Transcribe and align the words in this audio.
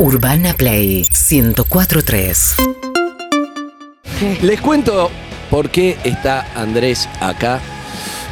Urbana 0.00 0.54
Play 0.54 1.06
1043. 1.30 2.56
Les 4.40 4.58
cuento 4.62 5.10
por 5.50 5.68
qué 5.68 5.98
está 6.04 6.46
Andrés 6.54 7.06
acá. 7.20 7.60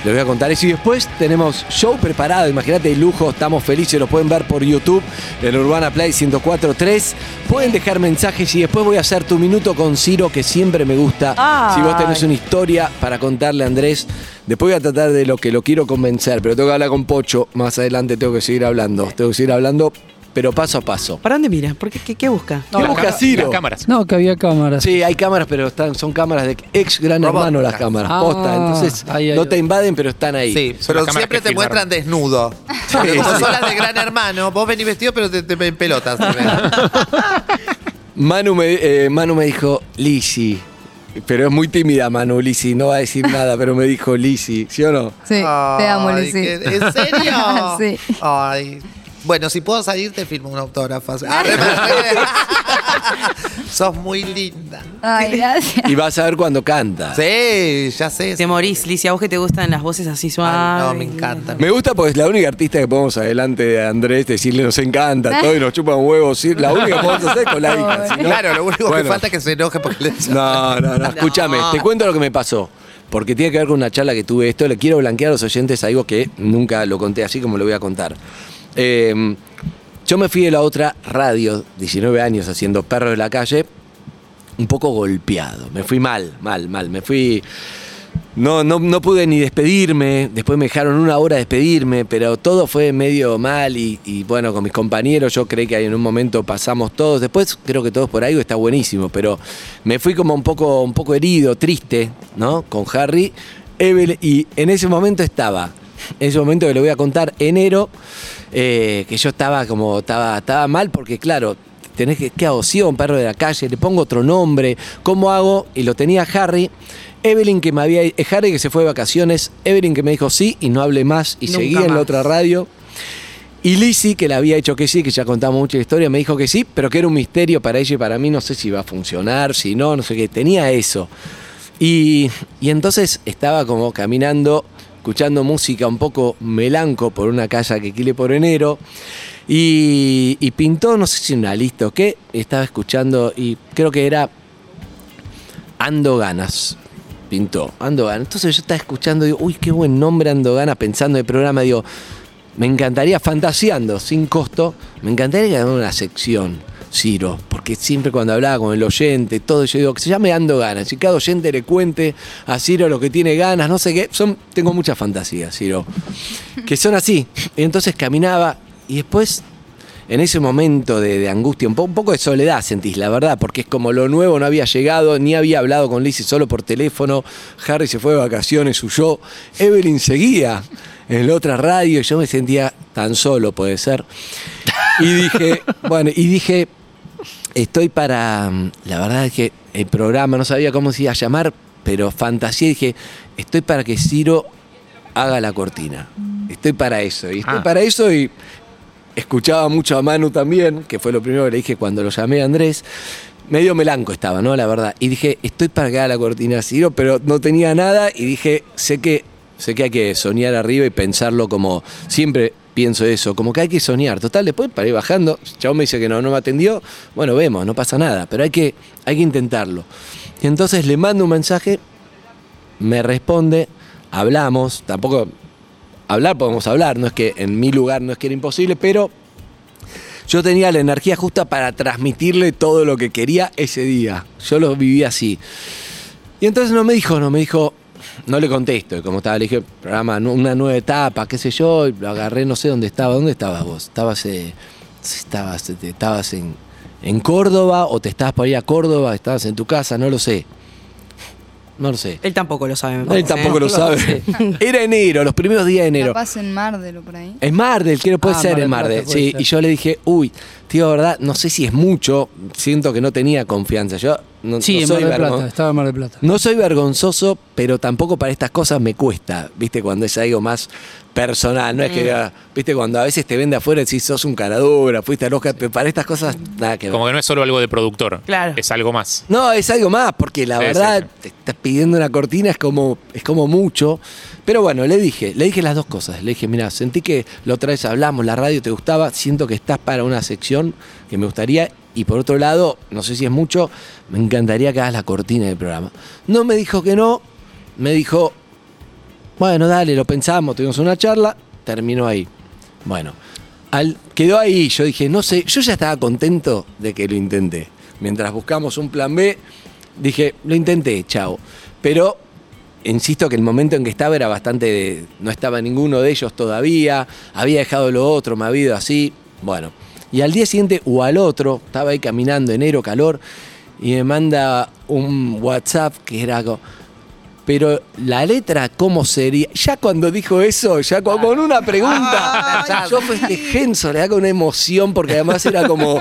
Les 0.03 0.15
voy 0.15 0.23
a 0.23 0.25
contar 0.25 0.51
eso 0.51 0.65
y 0.65 0.71
después 0.73 1.07
tenemos 1.19 1.67
show 1.69 1.99
preparado. 1.99 2.49
Imagínate 2.49 2.91
el 2.91 2.99
lujo, 2.99 3.29
estamos 3.29 3.63
felices, 3.63 4.01
lo 4.01 4.07
pueden 4.07 4.31
ver 4.31 4.47
por 4.47 4.65
YouTube 4.65 5.03
en 5.43 5.57
Urbana 5.57 5.91
Play 5.91 6.11
1043. 6.19 7.15
Pueden 7.47 7.71
dejar 7.71 7.99
mensajes 7.99 8.55
y 8.55 8.63
después 8.63 8.87
voy 8.87 8.97
a 8.97 9.01
hacer 9.01 9.25
tu 9.25 9.39
minuto 9.39 9.75
con 9.75 9.95
Ciro, 9.99 10.33
que 10.33 10.43
siempre 10.43 10.87
me 10.87 10.97
gusta. 10.97 11.35
Si 11.75 11.83
vos 11.83 11.99
tenés 11.99 12.23
una 12.23 12.33
historia 12.33 12.91
para 12.99 13.19
contarle 13.19 13.65
a 13.65 13.67
Andrés, 13.67 14.07
después 14.47 14.71
voy 14.71 14.79
a 14.79 14.81
tratar 14.81 15.13
de 15.13 15.27
lo 15.27 15.37
que 15.37 15.53
lo 15.53 15.61
quiero 15.61 15.87
convencer, 15.87 16.41
pero 16.41 16.57
tengo 16.57 16.71
que 16.71 16.73
hablar 16.73 16.89
con 16.89 17.05
Pocho. 17.05 17.47
Más 17.53 17.79
adelante 17.79 18.17
tengo 18.17 18.33
que 18.33 18.41
seguir 18.41 18.65
hablando. 18.65 19.13
Tengo 19.15 19.29
que 19.29 19.35
seguir 19.35 19.53
hablando, 19.53 19.93
pero 20.39 20.53
paso 20.53 20.79
a 20.79 20.81
paso. 20.81 21.19
¿Para 21.19 21.35
dónde 21.35 21.49
mira? 21.49 21.75
¿Por 21.75 21.91
qué, 21.91 21.99
qué, 21.99 22.15
qué 22.15 22.29
busca? 22.29 22.63
¿Qué 22.71 22.85
busca 22.85 23.11
Ciro? 23.11 23.43
Las 23.47 23.51
cámaras. 23.51 23.89
No, 23.89 24.07
que 24.07 24.15
había 24.15 24.37
cámaras. 24.37 24.85
Sí, 24.85 25.03
hay 25.03 25.17
cámaras, 25.17 25.49
pero 25.51 25.67
están, 25.67 25.97
son 25.97 26.13
cámaras 26.13 26.47
de 26.47 26.57
ex 26.73 27.01
gran 27.01 27.25
hermano 27.25 27.61
las 27.61 27.75
cámaras. 27.75 28.09
Ah, 28.15 28.21
posta, 28.21 28.55
entonces 28.55 29.05
ahí, 29.09 29.33
ahí, 29.33 29.37
no 29.37 29.49
te 29.49 29.59
invaden, 29.59 29.97
pero 29.97 30.11
están 30.11 30.37
ahí. 30.37 30.55
Sí, 30.55 30.77
pero 30.87 31.05
siempre 31.07 31.41
te 31.41 31.53
muestran 31.53 31.89
desnudo. 31.89 32.55
Como 32.93 33.05
sí. 33.05 33.19
son 33.19 33.51
las 33.51 33.69
de 33.69 33.75
gran 33.75 33.97
hermano, 33.97 34.53
vos 34.53 34.65
venís 34.65 34.87
vestido, 34.87 35.13
pero 35.13 35.29
te, 35.29 35.43
te 35.43 35.73
pelotas. 35.73 36.21
Manu 38.15 38.55
me, 38.55 38.75
eh, 38.81 39.11
Manu 39.11 39.35
me 39.35 39.45
dijo, 39.45 39.83
Lisi. 39.97 40.61
Pero 41.27 41.47
es 41.47 41.51
muy 41.51 41.67
tímida 41.67 42.09
Manu, 42.11 42.41
Lisi, 42.41 42.77
no 42.77 42.89
va 42.89 42.97
a 42.97 42.99
decir 42.99 43.27
nada, 43.27 43.57
pero 43.57 43.75
me 43.75 43.87
dijo 43.87 44.17
Lisi, 44.17 44.69
¿sí 44.71 44.85
o 44.85 44.93
no? 44.93 45.11
Sí, 45.25 45.35
te 45.35 45.89
amo, 45.89 46.11
qué- 46.15 46.61
¿En 46.65 46.93
serio? 46.93 47.33
Sí. 47.81 47.99
Ay. 48.21 48.79
Bueno, 49.25 49.51
si 49.51 49.61
puedo 49.61 49.83
salir, 49.83 50.13
te 50.13 50.25
firmo 50.25 50.49
un 50.49 50.59
autógrafo. 50.59 51.17
Ah, 51.29 51.43
Sos 53.71 53.95
muy 53.95 54.23
linda. 54.25 54.81
Ay, 55.03 55.37
gracias. 55.37 55.89
Y 55.91 55.95
vas 55.95 56.19
a 56.19 56.25
ver 56.25 56.37
cuando 56.37 56.63
canta. 56.63 57.15
Sí, 57.15 57.91
ya 57.97 58.11
sé. 58.11 58.37
Te 58.37 58.47
morís, 58.47 58.87
Licia. 58.87 59.11
¿A 59.11 59.13
vos 59.13 59.21
que 59.21 59.29
te 59.29 59.37
gustan 59.39 59.71
las 59.71 59.83
voces 59.83 60.07
así 60.07 60.31
suaves? 60.31 60.57
Ay, 60.59 60.89
no, 60.89 60.95
me 60.95 61.05
encanta. 61.05 61.55
Me 61.57 61.71
gusta 61.71 61.95
porque 61.95 62.11
es 62.13 62.17
la 62.17 62.27
única 62.27 62.49
artista 62.49 62.79
que 62.79 62.89
podemos 62.89 63.17
adelante 63.17 63.65
de 63.65 63.87
Andrés 63.87 64.27
decirle 64.27 64.63
nos 64.63 64.79
encanta, 64.79 65.41
todo 65.41 65.55
y 65.57 65.61
nos 65.61 65.73
chupan 65.73 65.97
huevos. 65.99 66.39
sí, 66.39 66.55
La 66.55 66.73
única 66.73 66.97
que 66.97 67.03
podemos 67.07 67.25
hacer 67.31 67.45
con 67.45 67.63
la 67.63 67.75
hija. 67.75 68.09
si 68.09 68.23
no- 68.23 68.29
Claro, 68.29 68.55
lo 68.55 68.65
único 68.65 68.89
Bueno. 68.89 69.03
que 69.05 69.09
falta 69.09 69.27
es 69.27 69.33
que 69.33 69.41
se 69.41 69.53
enoje 69.53 69.81
porque 69.81 70.05
le 70.05 70.13
No, 70.31 70.81
no, 70.81 70.99
no. 70.99 71.07
Escúchame, 71.09 71.59
te 71.73 71.81
cuento 71.81 72.07
lo 72.07 72.13
que 72.13 72.21
me 72.21 72.31
pasó. 72.31 72.71
Porque 73.11 73.35
tiene 73.35 73.51
que 73.53 73.59
ver 73.59 73.67
con 73.67 73.77
una 73.77 73.91
charla 73.91 74.13
que 74.13 74.23
tuve 74.25 74.51
esto. 74.51 74.69
Le 74.69 74.77
quiero 74.77 74.99
blanquear 74.99 75.31
a 75.31 75.33
los 75.33 75.43
oyentes 75.43 75.83
algo 75.83 76.05
que 76.05 76.29
nunca 76.37 76.85
lo 76.85 76.99
conté 76.99 77.25
así 77.25 77.41
como 77.41 77.57
lo 77.57 77.65
voy 77.65 77.73
a 77.73 77.79
contar. 77.81 78.15
Eh, 78.81 79.35
yo 80.07 80.17
me 80.17 80.29
fui 80.29 80.43
de 80.43 80.53
la 80.53 80.63
otra 80.63 80.95
radio, 81.05 81.65
19 81.79 82.23
años 82.23 82.49
haciendo 82.49 82.83
perro 82.83 83.11
de 83.11 83.17
la 83.17 83.29
calle, 83.29 83.67
un 84.57 84.67
poco 84.67 84.91
golpeado. 84.91 85.69
Me 85.75 85.83
fui 85.83 85.99
mal, 86.01 86.33
mal, 86.41 86.69
mal. 86.69 86.89
Me 86.89 87.03
fui. 87.03 87.43
No, 88.37 88.63
no, 88.63 89.03
pude 89.03 89.27
ni 89.27 89.41
despedirme, 89.41 90.31
después 90.33 90.57
me 90.57 90.67
dejaron 90.67 90.95
una 90.95 91.19
hora 91.19 91.37
despedirme, 91.37 92.05
pero 92.05 92.37
todo 92.37 92.69
fue 92.69 92.93
medio 92.93 93.37
mal 93.37 93.77
y, 93.77 94.25
bueno, 94.29 94.55
con 94.55 94.63
mis 94.63 94.73
compañeros 94.73 95.35
yo 95.35 95.47
creí 95.47 95.67
que 95.67 95.77
en 95.85 95.93
un 95.93 96.01
momento 96.01 96.45
pasamos 96.45 96.93
todos, 96.93 97.21
después 97.21 97.59
creo 97.67 97.83
que 97.83 97.91
todos 97.91 98.09
por 98.09 98.23
ahí 98.23 98.39
está 98.39 98.55
buenísimo, 98.55 99.09
pero 99.09 99.41
me 99.83 99.99
fui 99.99 100.15
como 100.15 100.35
un 100.35 100.45
poco, 100.45 100.83
un 100.83 100.95
poco 100.95 101.15
herido, 101.17 101.57
triste, 101.57 102.11
¿no? 102.37 102.63
Con 102.63 102.85
Harry, 102.93 103.33
Evel, 103.79 104.17
y 104.21 104.47
en 104.55 104.71
ese 104.71 104.87
momento 104.87 105.25
estaba, 105.25 105.73
en 106.21 106.29
ese 106.29 106.39
momento 106.39 106.67
que 106.69 106.75
le 106.75 106.81
voy 106.81 106.91
a 106.91 106.97
contar, 106.97 107.35
enero, 107.41 107.91
eh, 108.53 109.05
que 109.09 109.17
yo 109.17 109.31
estaba 109.31 109.67
como, 109.67 109.99
estaba, 110.01 110.39
estaba 110.39 110.69
mal 110.69 110.91
porque 110.91 111.19
claro, 111.19 111.57
tenés 111.97 112.19
que, 112.19 112.31
¿qué 112.31 112.47
hago? 112.47 112.63
¿Sigo 112.63 112.89
un 112.89 112.97
perro 112.97 113.17
de 113.17 113.25
la 113.25 113.35
calle? 113.35 113.69
¿Le 113.69 113.77
pongo 113.77 114.03
otro 114.03 114.23
nombre? 114.23 114.77
¿Cómo 115.03 115.31
hago? 115.31 115.67
Y 115.75 115.83
lo 115.83 115.95
tenía 115.95 116.23
Harry. 116.23 116.71
Evelyn 117.23 117.61
que 117.61 117.73
me 117.73 117.83
había... 117.83 118.03
eh, 118.05 118.15
Harry 118.31 118.53
que 118.53 118.59
se 118.59 118.71
fue 118.71 118.83
de 118.83 118.87
vacaciones. 118.89 119.51
Evelyn 119.65 119.95
que 119.95 120.03
me 120.03 120.13
dijo 120.13 120.31
sí 120.31 120.57
y 120.61 120.69
no 120.71 120.83
hablé 120.83 121.05
más 121.05 121.37
y 121.41 121.47
Nunca 121.47 121.59
seguía 121.59 121.81
en 121.87 121.95
la 121.95 122.01
otra 122.01 122.23
radio. 122.23 122.69
Y 123.61 123.75
Lizzie, 123.75 124.15
que 124.15 124.29
le 124.29 124.35
había 124.35 124.57
hecho 124.57 124.77
que 124.77 124.87
sí, 124.87 125.03
que 125.03 125.11
ya 125.11 125.25
contamos 125.25 125.59
mucha 125.59 125.79
historia, 125.79 126.09
me 126.09 126.19
dijo 126.19 126.37
que 126.37 126.47
sí, 126.47 126.65
pero 126.65 126.89
que 126.89 126.99
era 126.99 127.09
un 127.09 127.15
misterio 127.15 127.61
para 127.61 127.81
ella 127.81 127.95
y 127.95 127.99
para 127.99 128.17
mí. 128.17 128.31
No 128.31 128.41
sé 128.41 128.55
si 128.55 128.69
iba 128.69 128.79
a 128.81 128.85
funcionar, 128.85 129.53
si 129.53 129.75
no, 129.75 129.97
no 129.97 130.03
sé 130.05 130.15
qué. 130.15 130.29
Tenía 130.29 130.71
eso. 130.71 131.09
Y, 131.81 132.31
y 132.61 132.71
entonces 132.71 133.21
estaba 133.25 133.67
como 133.67 133.91
caminando, 133.93 134.65
escuchando 134.99 135.43
música 135.45 135.87
un 135.87 135.97
poco 135.97 136.37
melanco 136.41 137.11
por 137.11 137.29
una 137.29 137.49
calle 137.49 137.81
que 137.81 137.93
quile 137.93 138.15
por 138.15 138.33
enero. 138.33 138.79
Y, 139.51 140.37
pintó, 140.57 140.99
no 140.99 141.07
sé 141.07 141.21
si 141.21 141.33
una 141.33 141.55
lista 141.55 141.87
o 141.87 141.91
qué, 141.91 142.19
estaba 142.35 142.65
escuchando 142.65 143.33
y 143.35 143.57
creo 143.73 143.91
que 143.91 144.07
era 144.07 144.29
Ando 145.79 146.19
Ganas. 146.19 146.77
Pintó, 147.31 147.73
Ando 147.79 148.07
Ganas. 148.07 148.27
Entonces 148.27 148.57
yo 148.57 148.61
estaba 148.61 148.77
escuchando 148.77 149.25
y 149.25 149.29
digo, 149.29 149.39
uy, 149.41 149.55
qué 149.55 149.71
buen 149.71 149.99
nombre 149.99 150.29
Ando 150.29 150.55
Ganas, 150.55 150.77
pensando 150.77 151.19
en 151.19 151.21
el 151.21 151.27
programa, 151.27 151.63
digo, 151.63 151.83
me 152.59 152.67
encantaría, 152.67 153.21
fantaseando, 153.21 153.99
sin 154.01 154.27
costo, 154.27 154.75
me 155.01 155.13
encantaría 155.13 155.63
haga 155.63 155.73
una 155.73 155.93
sección, 155.93 156.59
Ciro, 156.93 157.39
porque 157.49 157.75
siempre 157.75 158.11
cuando 158.11 158.33
hablaba 158.33 158.59
con 158.59 158.75
el 158.75 158.83
oyente, 158.83 159.41
todo, 159.41 159.65
yo 159.65 159.79
digo, 159.79 159.95
que 159.95 160.01
se 160.01 160.11
llame 160.11 160.33
Ando 160.33 160.59
Ganas, 160.59 160.93
y 160.93 160.97
cada 160.97 161.15
oyente 161.15 161.53
le 161.53 161.63
cuente 161.63 162.15
a 162.47 162.59
Ciro 162.59 162.89
lo 162.89 162.99
que 162.99 163.11
tiene 163.11 163.37
ganas, 163.37 163.69
no 163.69 163.79
sé 163.79 163.95
qué, 163.95 164.09
son, 164.11 164.37
tengo 164.53 164.73
muchas 164.73 164.97
fantasías, 164.97 165.57
Ciro, 165.57 165.85
que 166.67 166.77
son 166.77 166.95
así. 166.95 167.27
Y 167.57 167.63
entonces 167.63 167.95
caminaba 167.95 168.59
y 168.89 168.97
después 168.97 169.43
en 170.09 170.21
ese 170.21 170.41
momento 170.41 171.01
de, 171.01 171.29
angustia, 171.29 171.69
un, 171.69 171.79
un 171.79 171.95
poco 171.95 172.13
de 172.13 172.19
soledad 172.19 172.63
sentís, 172.63 172.97
la 172.97 173.11
verdad, 173.11 173.39
porque 173.39 173.61
es 173.63 173.67
como 173.67 173.93
lo 173.93 174.09
nuevo 174.09 174.39
no 174.39 174.47
había 174.47 174.65
llegado, 174.65 175.19
ni 175.19 175.35
había 175.35 175.59
hablado 175.59 175.89
con 175.91 176.03
Lizzie 176.03 176.25
solo 176.25 176.49
por 176.49 176.63
teléfono, 176.63 177.25
Harry 177.67 177.87
se 177.87 177.99
fue 177.99 178.13
de 178.13 178.19
vacaciones, 178.19 178.83
huyó, 178.83 179.21
Evelyn 179.59 180.01
seguía 180.01 180.63
en 181.09 181.27
la 181.27 181.35
otra 181.35 181.57
radio 181.57 182.01
y 182.01 182.03
yo 182.03 182.19
me 182.19 182.27
sentía 182.27 182.73
tan 182.95 183.15
solo, 183.15 183.53
puede 183.53 183.77
ser. 183.77 184.05
Y 185.01 185.13
dije, 185.13 185.63
bueno, 185.89 186.11
y 186.15 186.27
dije, 186.27 186.69
estoy 187.63 187.89
para, 187.89 188.51
mm, 188.51 188.73
la 188.87 189.01
verdad 189.01 189.27
es 189.27 189.33
que 189.33 189.53
el 189.75 189.87
programa 189.87 190.37
no 190.37 190.45
sabía 190.45 190.73
cómo 190.73 190.93
se 190.93 191.03
iba 191.05 191.13
a 191.13 191.15
llamar, 191.15 191.53
pero 191.85 192.11
fantasía, 192.11 192.69
dije, 192.69 192.95
estoy 193.37 193.61
para 193.61 193.85
que 193.85 193.97
Ciro 193.97 194.45
haga 195.15 195.41
la 195.41 195.53
cortina. 195.53 196.09
Estoy 196.49 196.73
para 196.73 197.03
eso, 197.03 197.31
y 197.31 197.41
estoy 197.41 197.59
Ah. 197.59 197.63
para 197.63 197.81
eso 197.81 198.13
y 198.13 198.31
escuchaba 199.17 199.69
mucho 199.69 199.99
a 199.99 200.03
Manu 200.03 200.31
también, 200.31 200.85
que 200.85 200.99
fue 200.99 201.13
lo 201.13 201.21
primero 201.23 201.45
que 201.45 201.51
le 201.51 201.57
dije 201.59 201.77
cuando 201.77 202.03
lo 202.03 202.11
llamé 202.11 202.41
a 202.43 202.45
Andrés. 202.45 202.85
Medio 203.51 203.75
melanco 203.75 204.13
estaba, 204.13 204.43
¿no? 204.43 204.55
La 204.57 204.67
verdad. 204.67 204.95
Y 204.99 205.09
dije, 205.09 205.39
estoy 205.43 205.69
para 205.69 205.91
que 205.91 205.99
haga 205.99 206.09
la 206.09 206.19
cortina 206.19 206.61
Ciro, 206.63 206.91
pero 206.91 207.19
no 207.25 207.41
tenía 207.41 207.75
nada 207.75 208.11
y 208.15 208.25
dije, 208.27 208.63
sé 208.75 208.99
que, 208.99 209.25
sé 209.57 209.75
que 209.75 209.85
hay 209.85 209.91
que 209.91 210.15
soñar 210.15 210.55
arriba 210.55 210.85
y 210.87 210.91
pensarlo 210.91 211.49
como 211.49 211.83
siempre 212.09 212.53
pienso 212.79 213.05
eso, 213.05 213.35
como 213.35 213.53
que 213.53 213.63
hay 213.63 213.69
que 213.69 213.81
soñar. 213.81 214.21
Total, 214.21 214.45
después 214.45 214.71
para 214.73 214.87
ir 214.87 214.95
bajando, 214.95 215.41
Chavo 215.59 215.75
me 215.75 215.83
dice 215.83 215.99
que 215.99 216.09
no, 216.09 216.23
no 216.23 216.31
me 216.31 216.37
atendió. 216.37 216.81
Bueno, 217.17 217.35
vemos, 217.35 217.67
no 217.67 217.75
pasa 217.75 217.99
nada, 217.99 218.27
pero 218.31 218.45
hay 218.45 218.51
que, 218.51 218.73
hay 219.05 219.17
que 219.17 219.23
intentarlo. 219.23 219.83
Y 220.41 220.47
entonces 220.47 220.87
le 220.87 220.97
mando 220.97 221.25
un 221.25 221.31
mensaje, 221.31 221.81
me 222.79 223.03
responde, 223.03 223.69
hablamos, 224.13 224.85
tampoco 224.87 225.27
hablar 226.07 226.39
podemos 226.39 226.69
hablar, 226.69 226.99
no 226.99 227.09
es 227.09 227.13
que 227.13 227.35
en 227.37 227.59
mi 227.59 227.73
lugar 227.73 228.01
no 228.01 228.13
es 228.13 228.19
que 228.19 228.29
era 228.29 228.35
imposible, 228.35 228.77
pero 228.77 229.11
yo 230.29 230.45
tenía 230.45 230.71
la 230.71 230.79
energía 230.79 231.17
justa 231.17 231.47
para 231.47 231.73
transmitirle 231.73 232.53
todo 232.53 232.85
lo 232.85 232.97
que 232.97 233.11
quería 233.11 233.51
ese 233.57 233.81
día. 233.81 234.25
Yo 234.49 234.61
lo 234.61 234.77
viví 234.77 235.03
así. 235.03 235.37
Y 236.39 236.47
entonces 236.47 236.71
no 236.73 236.85
me 236.85 236.95
dijo, 236.95 237.19
no 237.19 237.29
me 237.29 237.41
dijo, 237.41 237.75
no 238.27 238.41
le 238.41 238.49
contesto, 238.49 239.03
como 239.03 239.19
estaba, 239.19 239.39
le 239.39 239.45
dije, 239.45 239.63
programa, 239.63 240.19
una 240.19 240.55
nueva 240.55 240.77
etapa, 240.77 241.27
qué 241.27 241.39
sé 241.39 241.51
yo, 241.51 241.87
y 241.87 241.93
lo 241.93 242.09
agarré, 242.09 242.45
no 242.45 242.57
sé 242.57 242.69
dónde 242.69 242.87
estaba, 242.87 243.15
¿dónde 243.15 243.33
estabas 243.33 243.65
vos? 243.65 243.85
¿Estabas, 243.85 244.27
eh, 244.27 244.53
estabas, 245.03 245.71
estabas 245.71 246.33
en, 246.35 246.55
en 247.03 247.21
Córdoba 247.21 247.87
o 247.87 248.01
te 248.01 248.09
estabas 248.09 248.35
por 248.35 248.49
ir 248.49 248.57
a 248.57 248.63
Córdoba, 248.63 249.15
estabas 249.15 249.45
en 249.45 249.55
tu 249.55 249.65
casa, 249.65 249.99
no 249.99 250.11
lo 250.11 250.19
sé. 250.19 250.45
No 251.79 251.91
lo 251.93 251.97
sé. 251.97 252.19
Él 252.23 252.35
tampoco 252.35 252.67
lo 252.67 252.75
sabe. 252.77 252.97
me 252.97 253.03
Él 253.03 253.07
parece, 253.09 253.29
tampoco 253.29 253.57
¿eh? 253.59 253.61
lo 253.61 253.69
sabe. 253.69 254.23
Era 254.61 254.83
enero, 254.83 255.23
los 255.25 255.35
primeros 255.35 255.65
días 255.67 255.85
de 255.85 255.89
enero. 255.89 256.09
Capaz 256.13 256.37
en 256.37 256.53
Mardel 256.53 256.97
o 256.97 257.03
por 257.03 257.17
ahí. 257.17 257.37
En 257.41 257.55
Mardel, 257.55 257.99
que 258.01 258.19
puede 258.19 258.35
Ah, 258.35 258.39
ser 258.41 258.51
Mar 258.51 258.57
del 258.57 258.65
en 258.65 258.71
Mardel. 258.71 259.03
puede 259.05 259.19
Sí, 259.19 259.31
ser. 259.33 259.41
y 259.41 259.45
yo 259.45 259.61
le 259.61 259.69
dije, 259.69 259.99
uy, 260.05 260.33
tío, 260.67 260.91
verdad, 260.91 261.17
no 261.21 261.35
sé 261.35 261.49
si 261.51 261.65
es 261.65 261.73
mucho, 261.73 262.29
siento 262.57 262.93
que 262.93 263.01
no 263.01 263.13
tenía 263.13 263.45
confianza. 263.45 263.97
Yo 263.97 264.17
no, 264.43 264.61
Sí, 264.61 264.75
no 264.77 264.81
en 264.83 264.87
soy 264.89 265.05
Mar 265.05 265.13
del 265.13 265.21
vergon- 265.23 265.29
Plata, 265.37 265.47
estaba 265.49 265.71
en 265.71 265.77
Mar 265.77 265.87
del 265.87 265.95
Plata. 265.95 266.19
no 266.21 266.39
soy 266.39 266.55
vergonzoso, 266.57 267.39
pero 267.55 267.79
tampoco 267.79 268.17
para 268.17 268.33
estas 268.33 268.51
cosas 268.51 268.81
me 268.81 268.95
cuesta. 268.95 269.49
¿Viste? 269.57 269.83
Cuando 269.83 270.05
es 270.07 270.19
algo 270.19 270.41
más 270.41 270.69
personal, 271.19 271.77
no 271.77 271.83
es 271.83 271.91
que, 271.91 272.13
ah, 272.13 272.33
viste, 272.55 272.73
cuando 272.77 273.01
a 273.01 273.03
veces 273.03 273.27
te 273.27 273.37
vende 273.37 273.57
afuera 273.57 273.81
y 273.81 273.85
decís, 273.85 274.05
sos 274.05 274.25
un 274.25 274.37
caradura, 274.37 275.03
fuiste 275.03 275.27
al 275.27 275.35
Oscar, 275.35 275.53
pero 275.59 275.69
para 275.69 275.89
estas 275.89 276.07
cosas, 276.07 276.37
nada 276.59 276.79
que 276.79 276.87
ver. 276.87 276.93
Como 276.93 277.07
que 277.07 277.13
no 277.13 277.19
es 277.19 277.27
solo 277.27 277.43
algo 277.43 277.59
de 277.59 277.67
productor. 277.67 278.21
Claro. 278.25 278.53
Es 278.57 278.71
algo 278.71 278.93
más. 278.93 279.25
No, 279.29 279.51
es 279.51 279.69
algo 279.71 279.91
más, 279.91 280.13
porque 280.17 280.47
la 280.47 280.59
Sí, 280.59 280.65
verdad, 280.67 281.01
sí, 281.03 281.09
sí. 281.15 281.21
te 281.23 281.29
estás 281.29 281.57
pidiendo 281.61 281.97
una 281.97 282.09
cortina, 282.09 282.51
es 282.51 282.57
como, 282.59 282.99
es 283.13 283.25
como 283.25 283.49
mucho. 283.49 283.99
Pero 284.45 284.63
bueno, 284.63 284.87
le 284.87 284.97
dije, 284.99 285.33
le 285.35 285.47
dije 285.47 285.61
las 285.61 285.75
dos 285.75 285.87
cosas. 285.87 286.23
Le 286.23 286.31
dije, 286.31 286.47
mira, 286.47 286.71
sentí 286.71 287.03
que 287.03 287.27
la 287.45 287.55
otra 287.55 287.71
vez 287.71 287.85
hablamos, 287.85 288.25
la 288.25 288.37
radio 288.37 288.63
te 288.63 288.71
gustaba, 288.71 289.11
siento 289.11 289.49
que 289.49 289.55
estás 289.55 289.79
para 289.79 290.05
una 290.05 290.23
sección 290.23 290.73
que 291.11 291.19
me 291.19 291.25
gustaría. 291.27 291.69
Y 291.97 292.05
por 292.05 292.21
otro 292.21 292.39
lado, 292.39 292.79
no 292.93 293.03
sé 293.03 293.17
si 293.17 293.25
es 293.25 293.31
mucho, 293.33 293.71
me 294.09 294.19
encantaría 294.21 294.73
que 294.73 294.81
hagas 294.81 294.93
la 294.93 295.03
cortina 295.03 295.47
del 295.47 295.57
programa. 295.57 295.91
No 296.29 296.45
me 296.45 296.55
dijo 296.55 296.81
que 296.85 296.95
no, 296.95 297.21
me 297.77 297.91
dijo, 297.91 298.33
bueno, 299.39 299.69
dale, 299.69 299.95
lo 299.95 300.05
pensamos, 300.05 300.57
tuvimos 300.57 300.79
una 300.79 300.97
charla, 300.97 301.37
terminó 301.65 302.07
ahí. 302.07 302.27
Bueno, 302.85 303.13
quedó 304.15 304.39
ahí, 304.39 304.69
yo 304.69 304.85
dije, 304.85 305.09
no 305.09 305.23
sé, 305.23 305.45
yo 305.45 305.61
ya 305.61 305.75
estaba 305.75 305.97
contento 305.97 306.67
de 306.79 306.95
que 306.95 307.07
lo 307.07 307.15
intenté. 307.15 307.69
Mientras 308.01 308.33
buscamos 308.33 308.79
un 308.79 308.89
plan 308.89 309.15
B, 309.15 309.39
dije, 310.01 310.35
lo 310.45 310.55
intenté, 310.55 311.05
chao. 311.07 311.39
Pero 311.83 312.17
insisto 312.85 313.29
que 313.29 313.37
el 313.37 313.43
momento 313.43 313.77
en 313.77 313.85
que 313.85 313.91
estaba 313.91 314.17
era 314.17 314.29
bastante. 314.29 315.05
No 315.21 315.31
estaba 315.31 315.61
ninguno 315.61 316.01
de 316.01 316.11
ellos 316.11 316.33
todavía, 316.33 317.07
había 317.35 317.61
dejado 317.61 317.91
lo 317.91 318.11
otro, 318.11 318.37
me 318.37 318.45
había 318.45 318.63
ido 318.63 318.77
así. 318.77 319.13
Bueno, 319.43 319.73
y 320.11 320.23
al 320.23 320.33
día 320.33 320.47
siguiente 320.47 320.83
o 320.85 321.03
al 321.03 321.17
otro, 321.19 321.61
estaba 321.67 321.91
ahí 321.91 321.99
caminando, 321.99 322.53
enero, 322.53 322.83
calor, 322.83 323.21
y 323.81 323.93
me 323.93 324.05
manda 324.05 324.71
un 324.89 325.39
WhatsApp 325.41 325.95
que 326.05 326.23
era 326.23 326.39
algo. 326.39 326.59
Pero 327.49 327.81
la 328.05 328.27
letra, 328.27 328.69
¿cómo 328.69 329.07
sería? 329.07 329.49
Ya 329.55 329.79
cuando 329.79 330.11
dijo 330.11 330.43
eso, 330.43 330.83
ya 330.83 331.01
con, 331.01 331.19
con 331.19 331.39
una 331.39 331.63
pregunta, 331.63 332.87
yo 332.91 333.01
festejé 333.01 333.63
en 333.63 333.75
soledad 333.75 334.11
con 334.11 334.19
una 334.19 334.29
emoción, 334.29 334.93
porque 334.93 335.15
además 335.15 335.47
era 335.47 335.67
como. 335.67 335.99